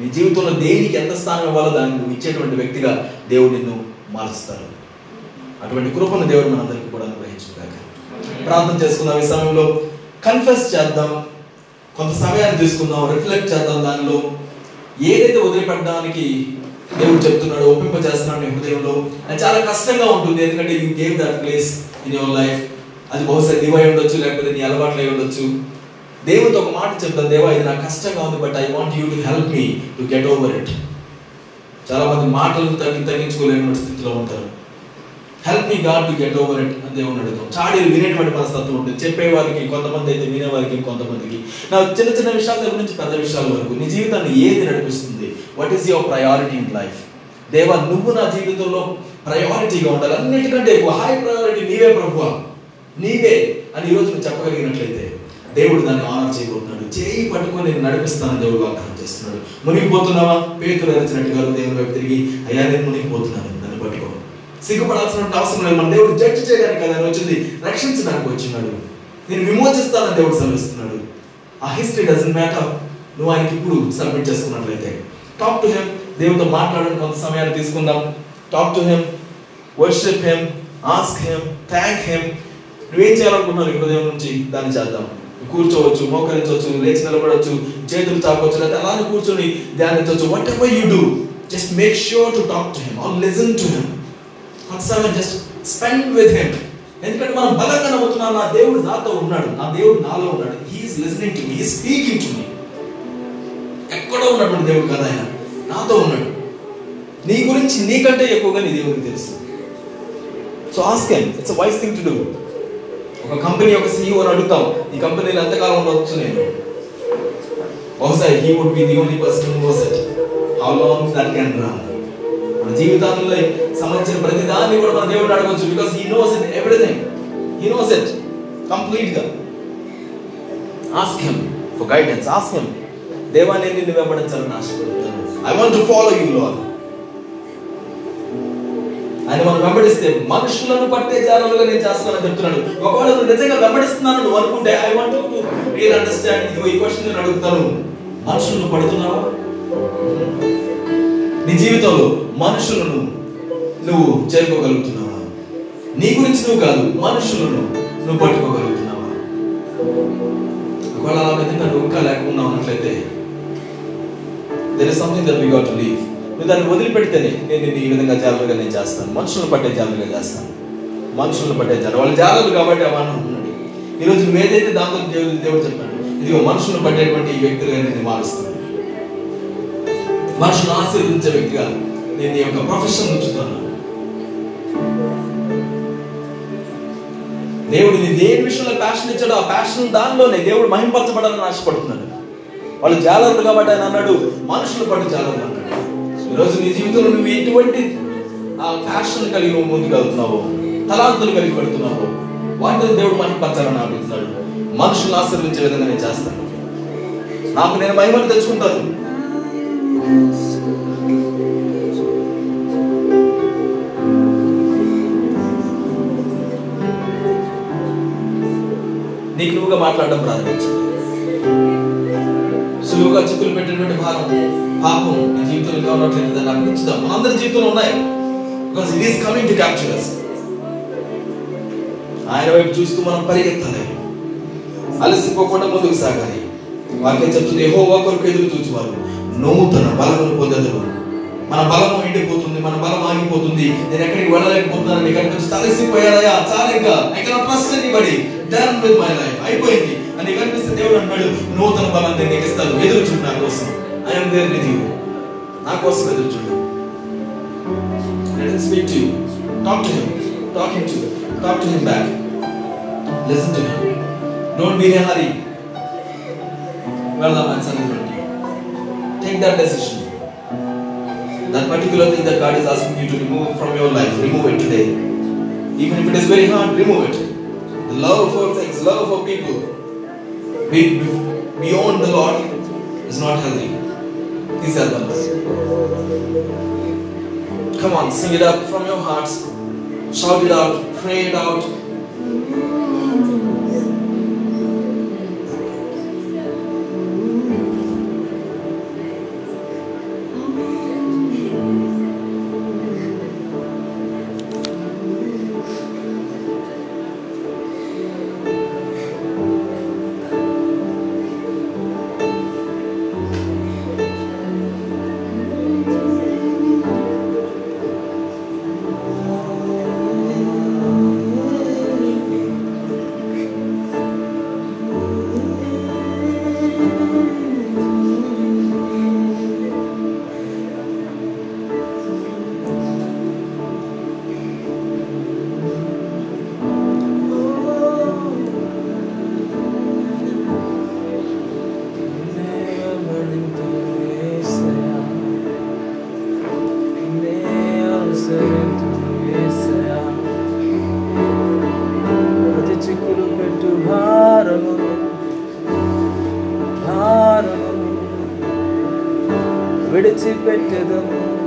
నీ 0.04 0.10
జీవితంలో 0.10 0.50
దేనికి 0.50 0.98
ఎంత 0.98 1.16
స్థానం 1.16 1.48
ఇవ్వాలో 1.48 1.70
దాన్ని 1.70 1.98
నువ్వు 1.98 2.14
ఇచ్చేటువంటి 2.14 2.56
వ్యక్తిగా 2.56 3.14
దేవుడు 3.30 3.54
నిన్ను 3.54 3.84
మారుస్తారు 4.10 4.76
అటువంటి 5.66 6.00
కృపను 6.00 6.28
దేవుడు 6.28 6.50
మనందరికీ 6.50 6.90
కూడా 6.90 7.04
అనుగ్రహించుగాక 7.04 8.46
ప్రార్థన 8.46 8.86
చేసుకుందాం 8.86 9.20
ఈ 9.20 9.28
సమయంలో. 9.28 9.82
కన్ఫెస్ 10.26 10.76
చేద్దాం. 10.76 11.24
కొంత 11.98 12.16
సమయాన్ని 12.16 12.58
తీసుకుందాం. 12.62 13.16
రిఫ్లెక్ట్ 13.16 13.54
చేద్దాం 13.54 13.84
దానిలో. 13.84 14.32
ఏదైతే 15.02 15.38
వదిలిపెట్టడానికి 15.38 16.48
దేవుడు 17.00 17.22
చెప్తున్నాడు 17.26 17.66
ఒప్పింప 17.72 17.98
చేస్తున్నాడు 18.06 18.42
నీ 18.44 18.50
హృదయంలో. 18.56 18.94
అది 19.28 19.40
చాలా 19.44 19.60
కష్టంగా 19.70 20.08
ఉంటుంది 20.16 20.42
ఎందుకంటే 20.46 20.74
you 20.82 20.90
gave 21.02 21.16
that 21.22 21.38
place 21.44 21.70
in 22.06 22.16
your 22.18 22.36
life 22.40 22.60
అది 23.14 23.24
బహుశా 23.30 23.56
నీవై 23.64 23.84
ఉండొచ్చు 23.92 24.18
లేకపోతే 24.24 24.52
నీ 24.56 24.62
అలవాట్లు 24.68 25.02
అయి 25.04 25.12
ఉండొచ్చు. 25.14 25.46
దేవుడితో 26.30 26.60
ఒక 26.64 26.72
మాట 26.80 26.92
చెప్తాను 27.04 27.32
దేవా 27.34 27.50
ఇది 27.56 27.66
నాకు 27.70 27.82
కష్టంగా 27.88 28.22
ఉంది 28.28 28.38
but 28.44 28.56
I 28.62 28.66
want 28.76 28.96
you 29.00 29.06
to 29.14 29.18
help 29.28 29.50
me 29.56 29.66
to 29.98 30.04
get 30.14 30.28
over 30.34 30.56
it 30.60 30.72
చాలా 31.90 32.06
మంది 32.12 32.28
మాటలు 32.40 32.78
తగ్గి 32.84 33.02
తగ్గించుకోలేని 33.10 33.76
స్థితిలో 33.82 34.12
ఉంటారు. 34.22 34.45
Help 35.48 35.68
me 35.70 35.76
God 35.82 36.06
to 36.08 36.22
get 36.22 36.38
over 36.38 36.62
it 36.62 36.78
అని 36.86 36.96
దేవుని 36.96 37.20
అడుగుతాం 37.20 37.48
చాడీలు 37.58 37.96
వినేటువంటి 37.96 38.38
మనస్తత్వం 38.38 38.76
ఉంటుంది. 38.80 39.06
చెప్పేవారికి 39.06 39.68
కొంతమంది 39.68 40.12
అయితే 40.12 40.32
వినేవారికి 40.32 40.84
కొంతమందికి. 40.84 41.38
నా 41.72 41.78
చిన్న 42.00 42.14
చిన్న 42.20 42.30
విషయాల 42.32 42.58
దగ్గర 42.58 42.76
నుంచి 42.76 42.94
పెద్ద 42.94 43.16
విషయాల 43.16 43.44
వరకు 43.44 43.74
నీ 43.74 43.90
జీవితాన్ని 43.90 44.40
ఏది 44.40 44.68
నడిపిస్తుంది? 44.68 45.36
What 45.58 45.74
is 45.74 45.90
your 45.90 46.08
priority 46.08 46.58
in 46.58 46.74
life 46.74 47.00
దేవా 47.52 47.76
నువ్వు 47.76 48.12
నా 48.12 48.24
జీవితంలో 48.36 48.98
ప్రయారిటీగా 49.26 49.94
ఉండాలి. 49.94 50.14
అన్నిటికంటే 50.14 50.72
ఎక్కువ 50.76 50.92
హై 50.92 51.16
ప్రయారిటీ 51.16 51.62
నీవే 51.68 51.94
ప్రభు 51.94 52.22
నీవే 53.02 53.64
అని 53.76 53.92
ఈరోజు 53.92 54.06
నువ్వు 54.06 54.26
చెప్పగలిగినట్లయితే 54.26 55.16
దేవుడు 55.56 55.82
దాన్ని 55.82 56.06
ఆనర్ 56.08 56.36
చేయబోతున్నాడు. 56.38 57.00
చేయి 57.00 57.30
పట్టుకొని 57.30 57.72
నేను 57.72 57.90
నడిపిస్తానని 57.90 58.40
దేవుడు 58.40 58.64
వాగ్దానం 58.64 58.98
చేస్తున్నాడు. 59.04 59.68
మునిగిపోతున్నావా? 59.68 60.36
పేతులు 60.62 60.92
ఎరచినట్టుగా 60.92 61.42
దేవుని 61.56 61.78
వైపు 61.78 61.92
తిరిగి 61.92 62.20
అయ్యా 62.48 62.64
నేను 62.64 62.90
మునిగిపోతున్నాను. 62.90 63.50
నన్ను 63.64 63.80
పట్టుకో. 63.84 64.10
సిగ్గుపడాల్సిన 64.68 65.40
అవసరం 65.40 65.64
లేదు. 65.66 65.76
మన 65.76 65.94
దేవుడు 65.96 66.18
జడ్జి 66.18 66.42
చేయడానికి 66.42 66.82
కదా 66.84 67.08
వచ్చింది 67.08 67.36
రక్షించడానికి 67.66 68.30
వచ్చినాడు. 68.30 68.72
నేను 69.30 69.52
విమోచిస్తానని 69.52 70.16
దేవుడు 70.16 70.36
సెలవిస్తున్నాడు. 70.36 70.98
ఆ 71.66 71.74
హిస్టరీ 71.74 72.06
డజన్ 72.06 72.34
మ్యాటర్ 72.34 72.70
నువ్వు 73.18 73.34
ఆయనకి 73.34 73.56
ఇప్పుడు 73.56 73.92
సబ్మిట్ 73.92 74.30
చేసుకున్నట్లయితే. 74.30 75.04
టాక్ 75.40 75.62
టు 75.62 75.68
హెమ్ 75.68 76.20
దేవుడితో 76.20 76.46
మాట్లాడడం 76.46 76.98
కొంత 76.98 77.16
సమయాన్ని 77.16 77.54
తీసుకుందాం. 77.58 78.16
Talk 78.54 78.76
to 78.76 78.82
him 78.82 79.04
worship 79.80 80.26
him 80.26 80.48
ask 80.86 81.22
him 81.22 81.46
thank 81.70 82.10
him 82.10 82.28
నువ్వేం 82.92 83.14
చేయాలనుకున్నావు 83.14 83.70
ఈ 83.70 83.78
హృదయం 83.78 84.04
నుంచి 84.08 84.44
దాన్ని 84.52 84.72
చేద్దాం. 84.72 85.08
కూర్చోవచ్చు 85.52 86.04
మోకరించవచ్చు 86.10 86.84
లేచి 86.84 87.06
నిలబడవచ్చు 87.06 87.54
చేతులు 87.94 88.20
చాపవచ్చు 88.28 88.60
లేదా 88.60 88.80
అలానే 88.80 89.10
కూర్చొని 89.10 89.48
ధ్యానించవచ్చు. 89.78 90.28
Whatever 90.50 90.74
you 90.74 90.84
do 90.96 91.02
just 91.52 91.74
make 91.74 91.98
sure 91.98 92.32
to 92.36 92.42
talk 92.54 92.74
to 92.76 92.80
him 92.80 93.00
or 93.00 93.22
listen 93.26 93.54
to 93.54 93.64
him 93.74 94.05
కొంత 94.68 94.82
సమయం 94.82 95.14
జస్ట్ 95.18 95.36
స్పెండ్ 95.74 96.08
విత్ 96.18 96.34
హిమ్ 96.38 96.54
ఎందుకంటే 97.06 97.34
మనం 97.40 97.54
బలంగా 97.62 97.90
నమ్ముతున్నాం 97.94 98.34
నా 98.34 98.44
దేవుడు 98.58 98.80
నాతో 98.82 99.10
ఉన్నాడు 99.22 99.50
నా 99.60 99.66
దేవుడు 99.78 100.00
నాలో 100.08 100.26
ఉన్నాడు. 100.26 100.58
He is 100.70 100.96
listening 101.00 101.36
to 101.38 101.42
me 101.50 101.56
he 101.62 101.66
speaking 101.76 102.22
to 102.24 102.30
me 102.38 102.44
ఎక్కడో 103.98 104.26
ఉన్నటువంటి 104.34 104.68
దేవుడు 104.72 104.88
కదా 104.94 105.06
ఆయన 105.10 105.24
నాతో 105.72 105.96
ఉన్నాడు. 105.96 106.30
నీ 107.28 107.36
గురించి 107.50 107.78
నీకంటే 107.90 108.26
ఎక్కువగా 108.36 108.60
నీ 108.66 108.72
దేవుడికి 108.78 109.06
తెలుసు. 109.10 109.32
So 110.76 110.82
ask 110.92 111.12
him 111.14 111.30
it's 111.40 111.56
wise 111.60 111.80
thing 111.82 111.98
to 111.98 112.04
do 112.10 112.16
ఒక 113.26 113.38
కంపెనీ 113.46 113.72
ఒక 113.76 113.88
సీఈఓని 113.96 114.30
అడుగుతాం 114.30 114.64
ఈ 114.96 115.00
కంపెనీలో 115.06 115.40
ఎంతకాలం 115.44 115.78
ఉండవచ్చు 115.80 116.16
నేను? 116.24 116.44
బహుశా 118.00 118.28
he 118.44 118.50
would 118.58 118.74
be 118.78 118.86
the 118.86 118.98
only 119.02 119.18
person 119.24 119.56
how 120.64 120.72
long 120.82 121.14
that 121.16 121.32
can 121.36 121.54
run 121.64 121.80
మన 122.66 122.76
జీవితాల్లో 122.76 123.38
సంబంధించిన 123.80 124.18
ప్రతి 124.26 124.44
దాన్ని 124.52 124.76
కూడా 124.82 124.94
మన 124.94 125.06
దేవుడు 125.14 125.34
అడగవచ్చు 125.34 125.66
because 125.72 125.92
he 125.98 126.06
knows 126.14 126.32
it 126.38 126.56
everything 126.60 127.02
he 127.62 127.68
knows 127.74 127.92
it 127.98 128.10
కంప్లీట్గా 128.72 129.24
ask 131.02 131.22
him 131.26 131.40
for 131.80 131.90
guidance 131.94 132.28
ask 132.38 132.56
him 132.58 132.70
దేవా 133.36 133.56
నేను 133.58 133.76
నిన్ను 133.80 133.94
వెంబడించాలని 134.00 134.56
ఆశపడుతున్నాను. 134.60 135.24
I 135.48 135.58
want 135.58 135.76
to 135.78 135.84
follow 135.92 136.12
you 136.22 136.28
lord 136.38 136.62
ఆయన 139.30 139.42
మనం 139.48 139.62
వెంబడిస్తే 139.66 140.08
మనుషులను 140.34 140.88
పట్టే 140.96 141.22
జాలలుగా 141.28 141.64
నేను 141.70 141.84
చేస్తానని 141.86 142.26
చెప్తున్నాడు. 142.26 142.60
ఒకవేళ 142.88 143.08
నువ్వు 143.16 143.30
నిజంగా 143.32 143.56
వెంబడిస్తున్నాను 143.64 144.24
నువ్వు 144.24 144.38
అనుకుంటే 144.42 144.74
I 144.88 144.92
want 144.98 145.16
to 145.16 145.22
real 145.78 145.98
understand 146.00 146.68
ఈ 146.68 146.80
క్వశ్చన్ 146.80 147.08
నేను 147.08 147.22
అడుగుతాను. 147.24 147.64
మనుషులను 148.28 148.70
పడుతున్నావా? 148.74 149.22
నీ 151.48 151.58
జీవితంలో 151.58 152.06
మనుషులను 152.38 153.00
నువ్వు 153.88 154.28
చేరుకోగలుగుతున్నావా 154.30 155.20
నీ 155.98 156.08
గురించి 156.20 156.42
నువ్వు 156.48 156.60
కాదు 156.66 156.82
మనుషులను 157.00 157.62
నువ్వు 158.06 158.18
పట్టుకోగలుగుతున్నావా? 158.18 159.10
ఒకవేళ 160.98 161.18
అలా 161.20 161.38
విధంగా 161.38 161.72
నువ్వు 161.72 161.86
ఇంకా 161.88 162.02
లేకుండా 162.02 162.44
ఉన్నట్లయితే 162.44 162.92
there 164.78 164.90
is 164.90 165.00
something 165.00 165.28
that 165.28 165.38
we 165.38 165.48
got 165.48 165.68
to 165.68 165.74
leave 165.74 166.00
నువ్వు 166.30 166.48
దాన్ని 166.48 166.70
వదిలిపెడితేనే 166.70 167.32
నేను 167.50 167.78
ఈ 167.78 167.88
విధంగా 167.88 168.14
జాగ్రత్తగా 168.14 168.54
నేను 168.54 168.70
చేస్తాను. 168.70 169.14
మనుషులను 169.14 169.50
పట్టే 169.50 169.76
జాగ్రత్తగా 169.76 170.20
చేస్తాను. 170.20 170.50
మనుషులను 171.16 171.60
పట్టే 171.60 171.76
జాగ్రత్త. 171.76 171.96
వాళ్ళు 171.96 172.16
జాగ్రత్తలు 172.16 172.54
కాబట్టి 172.54 172.86
అవాను 172.86 173.12
ఉన్నాడు 173.28 173.52
ఈరోజు 174.04 174.20
నువ్వు 174.20 174.38
ఏదైతే 174.38 174.72
దాంతో 174.72 175.14
దేవుడు 175.14 175.38
దేవుడు 175.38 175.64
చెప్పాడు. 175.66 176.24
ఇదిగో 176.24 176.40
మనుషులను 176.52 176.84
పట్టేటువంటి 176.84 177.32
ఈ 177.32 177.40
వ్యక్తులుగా 177.40 177.78
నేను 177.78 178.04
మారుస్తాను. 178.04 178.55
మనుషులు 180.42 180.72
ఆశీర్వదించే 180.72 181.30
వ్యక్తిగా 181.30 181.66
నేను 182.18 182.34
నీ 182.34 182.40
యొక్క 182.40 182.60
ప్రొఫెషన్ 182.70 183.12
ఉంచుతాను 183.12 183.58
దేవుడు 187.72 187.98
నీ 187.98 188.10
దేని 188.14 188.42
విషయంలో 188.44 188.74
ప్యాషన్ 188.76 189.12
ఇచ్చాడో 189.12 189.36
ఆ 189.36 189.46
ప్యాషన్ 189.52 189.88
దానిలోనే 189.90 190.38
దేవుడు 190.38 190.68
మహింపరచబడాలని 190.68 191.42
ఆశపడుతున్నాడు. 191.42 192.06
వాళ్ళు 192.82 192.98
జాలర్లు 193.02 193.44
కాబట్టి 193.44 193.72
ఆయన 193.72 193.84
అన్నాడు 193.84 194.14
మనుషులు 194.46 194.86
పట్టు 194.86 195.10
జాలర్లు 195.10 195.44
అన్నాడు 195.46 195.62
ఈరోజు 196.34 196.56
నీ 196.62 196.70
జీవితంలో 196.74 197.10
నువ్వు 197.10 197.28
ఎటువంటి 197.28 197.82
ఆ 198.62 198.70
ప్యాషన్ 198.88 199.34
కలిగి 199.34 199.64
ముందుకు 199.64 199.96
వెళ్తున్నావు 199.96 200.38
తలాంతులు 200.90 201.32
కలిగి 201.32 201.56
పెడుతున్నావు 201.56 202.06
వాటిని 202.64 202.96
దేవుడు 202.96 203.16
మహింపరచాలని 203.16 203.78
ఆలోచిస్తాడు 203.78 204.28
మనుషులను 204.82 205.18
ఆశీర్వించే 205.22 205.64
విధంగా 205.64 205.86
నేను 205.86 206.04
చేస్తాను 206.06 206.44
నాకు 207.54 207.76
నేను 207.80 207.94
మహిమను 207.94 208.28
తెచ్చుకుంటాను. 208.28 208.80
నీకు 210.06 210.22
నువ్వుగా 219.56 219.78
మాట్లాడడం 219.80 220.20
ప్రారంభించింది 220.24 220.82
సులువుగా 222.88 223.22
చిక్కులు 223.22 223.54
పెట్టినటువంటి 223.56 223.98
భారం 224.04 224.28
పాపం 224.84 225.18
నీ 225.34 225.42
జీవితంలో 225.52 225.94
ఉన్నట్లేదు 225.94 225.94
ఉన్నట్లయితే 225.94 226.36
దాన్ని 226.36 226.52
అర్పించుదాం 226.52 227.00
మనందరి 227.04 227.38
జీవితంలో 227.38 227.68
ఉన్నాయి. 227.68 227.94
Because 228.70 228.92
it 228.96 229.08
is 229.10 229.28
coming 229.28 229.50
to 229.50 229.54
capture 229.54 229.92
ఆయన 232.34 232.50
వైపు 232.54 232.80
చూస్తూ 232.80 233.00
మనం 233.10 233.26
పరిగెత్తాలి. 233.30 233.84
అలసిపోకుండా 235.04 235.68
ముందుకు 235.68 235.94
సాగాలి. 235.94 236.40
వాక్యం 237.02 237.30
చెప్తుంది 237.30 237.64
ఏహో 237.64 237.84
ఒకరికి 237.84 238.28
ఎదురు 238.30 238.50
చూచువారు. 238.56 238.94
నూతన 239.38 239.98
బలమును 240.00 240.38
పొందదురు. 240.38 240.82
మన 241.52 241.62
బలం 241.62 242.06
ఎండిపోతుంది 242.06 242.62
మన 242.62 242.72
బలం 242.72 242.94
ఆగిపోతుంది. 243.08 243.64
నేను 243.64 244.04
ఎక్కడికి 244.04 244.32
వెళ్ళలేకపోతున్నాను 244.32 245.08
ఇక్కడ 245.08 245.24
వచ్చి 245.24 245.50
తలసిపోయారయ్యా 245.50 246.22
చాలా 246.22 246.78
ఇంకా 246.78 247.14
I 247.20 247.24
cannot 247.24 247.44
trust 247.44 247.80
anybody 247.80 248.30
done 248.52 249.00
my 249.00 249.08
life 249.08 249.46
అయిపోయింది. 249.46 249.98
అని 250.20 250.36
కనిపిస్తే 250.36 250.76
దేవుడు 250.76 251.00
అన్నాడు 251.00 251.58
నూతన 251.58 251.96
బలాన్ని 251.96 252.30
నీకు 252.30 252.48
ఇస్తాను 252.48 252.86
ఎదురు 252.86 253.00
చూడు 253.00 253.22
నా 253.22 253.40
కోసం. 253.40 253.68
ఐఎమ్ 254.14 254.32
దేర్ 254.32 254.52
విత్ 254.52 254.66
యూ 254.66 254.78
నా 255.68 255.80
కోసం 255.84 256.12
ఎదురు 256.12 256.28
చూడు. 256.28 256.56
Let 258.38 258.50
him 258.50 258.60
speak 258.60 258.88
to 258.88 258.94
you. 259.00 259.08
Talk 259.64 259.64
talk 259.64 259.88
him. 259.88 260.06
Talk 260.54 260.72
him 260.72 260.84
to 260.90 260.96
talk 261.42 261.58
to 261.62 261.68
him 261.68 261.86
back. 261.86 262.06
Listen 263.30 263.54
to 263.54 263.60
him. 263.62 263.72
Don't 264.58 264.78
be 264.80 264.86
in 264.86 264.94
a 268.00 268.05
Take 269.26 269.40
that 269.42 269.58
decision. 269.58 270.06
That 271.52 271.68
particular 271.68 272.12
thing 272.12 272.26
that 272.26 272.38
God 272.38 272.58
is 272.60 272.68
asking 272.68 273.04
you 273.04 273.10
to 273.10 273.18
remove 273.24 273.58
from 273.58 273.76
your 273.76 273.92
life, 273.92 274.22
remove 274.22 274.46
it 274.54 274.60
today. 274.60 274.90
Even 275.84 275.98
if 276.00 276.08
it 276.10 276.16
is 276.16 276.28
very 276.28 276.46
hard, 276.46 276.78
remove 276.78 277.10
it. 277.10 277.16
The 277.88 277.94
love 277.96 278.32
for 278.34 278.54
things, 278.54 278.84
love 278.84 279.08
for 279.08 279.26
people, 279.26 279.62
be, 280.70 281.00
beyond 281.60 282.04
the 282.04 282.12
Lord 282.12 282.40
is 283.08 283.20
not 283.20 283.40
healthy. 283.40 283.70
Please 284.60 284.76
help 284.76 284.94
us. 285.10 285.28
Come 287.82 287.94
on, 287.94 288.12
sing 288.12 288.36
it 288.36 288.44
up 288.44 288.64
from 288.70 288.86
your 288.86 289.02
hearts. 289.02 289.46
Shout 290.14 290.44
it 290.46 290.52
out, 290.52 290.96
pray 290.98 291.26
it 291.28 291.34
out. 291.34 291.64
التي 360.16 360.34
بددا 360.48 361.45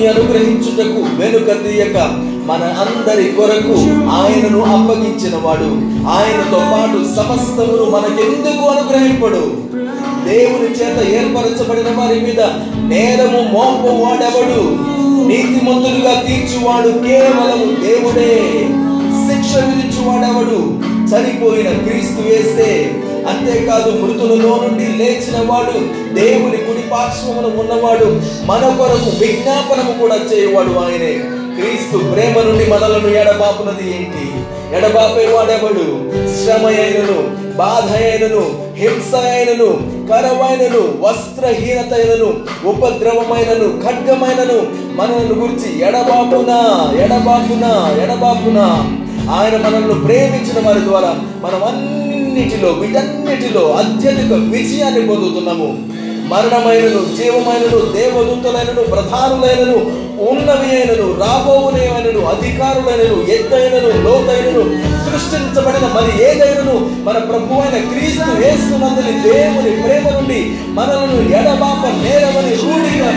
వాటిని 0.00 0.12
అనుగ్రహించుటకు 0.12 1.00
వెనుక 1.20 1.48
తీయక 1.64 1.96
మన 2.46 2.62
అందరి 2.82 3.24
కొరకు 3.32 3.74
ఆయనను 4.10 4.60
అప్పగించిన 4.60 5.36
వాడు 5.42 5.68
ఆయనతో 6.08 6.60
పాటు 6.72 6.98
సమస్తమును 7.16 7.84
మనకెందుకు 7.90 8.64
అనుగ్రహింపడు? 8.68 9.42
దేవుని 10.28 10.70
చేత 10.70 10.98
ఏర్పరచబడిన 11.14 11.90
వారి 11.98 12.20
మీద 12.20 12.40
నేరము 12.88 13.42
మోపు 13.52 13.90
వాడెవడు? 14.02 14.62
నీతిమంతులుగా 15.28 16.14
తీర్చువాడు 16.20 16.90
కేవలము 17.08 17.68
దేవుడే. 17.86 18.34
శిక్ష 19.26 19.56
విధించువాడెవడు? 19.56 20.60
చనిపోయిన 21.10 21.70
క్రీస్తు 21.86 22.22
వేస్తే 22.22 22.96
అంతేకాదు 23.28 23.90
మృతులలో 23.90 24.52
నుండి 24.62 24.86
లేచిన 24.98 25.50
వాడు 25.50 25.78
దేవుని 26.14 26.59
పార్శ్వమున 26.92 27.60
ఉన్నవాడు 27.60 28.20
మన 28.44 28.76
కొరకు 28.78 29.10
విజ్ఞాపనము 29.18 29.98
కూడా 30.00 30.16
చేయవాడు 30.32 30.68
ఆయనే. 30.68 31.12
క్రీస్తు 31.56 31.96
ప్రేమ 31.98 32.42
నుండి 32.42 32.66
మనలను 32.66 33.08
ఎడబాపునది 33.08 33.86
ఏంటి? 33.96 34.24
ఎడబాపే 34.76 35.26
వాడెవడు? 35.26 35.86
శ్రమ 36.36 36.66
అయినను 36.66 37.50
బాధ 37.56 38.02
అయినను 38.02 38.70
హింస 38.74 39.14
అయినను 39.14 40.00
కరమైనను 40.08 40.82
వస్త్రహీనత 41.00 41.92
అయినను 41.94 42.28
ఉపద్రవమైనను 42.68 43.68
ఖడ్గమైనను 43.82 44.58
మనల్ని 44.96 45.34
గురించి 45.34 45.80
ఎడబాపునా 45.82 46.58
ఎడబాపునా 47.04 48.02
ఎడబాపునా. 48.02 48.66
ఆయన 49.32 49.56
మనల్ని 49.56 49.94
ప్రేమించిన 50.04 50.66
వారి 50.66 50.80
ద్వారా 50.80 51.14
మనం 51.42 51.64
అన్నిటిలో 51.64 52.68
వీటన్నిటిలో 52.68 53.72
అత్యధిక 53.72 54.32
విజయాన్ని 54.32 55.06
పొందుతున్నాము. 55.06 55.89
మరణమైనను 56.30 57.00
జీవమైనను 57.16 57.80
దేవదూతలైనను 57.94 58.82
ప్రధానులైనను 58.90 59.78
ఉన్నవి 60.26 60.68
అయినను 60.70 61.06
రాబోవునేమైనను 61.20 62.22
అధికారులైనను 62.26 63.16
ఎత్తైనను 63.34 63.90
లోతైనను 64.04 64.64
సృష్టించబడిన 65.04 65.86
మరి 65.94 66.12
ఏదైనను 66.24 66.74
మన 67.02 67.18
ప్రభు 67.24 67.60
అయిన 67.60 67.78
క్రీస్తు 67.88 68.30
వేస్తున్నందుని 68.40 69.14
దేవుని 69.24 69.72
ప్రేమ 69.82 70.04
నుండి 70.10 70.40
మనలను 70.70 71.18
ఎడబాప 71.38 71.82
నేరమని 71.98 72.54
రూఢిగా 72.62 73.09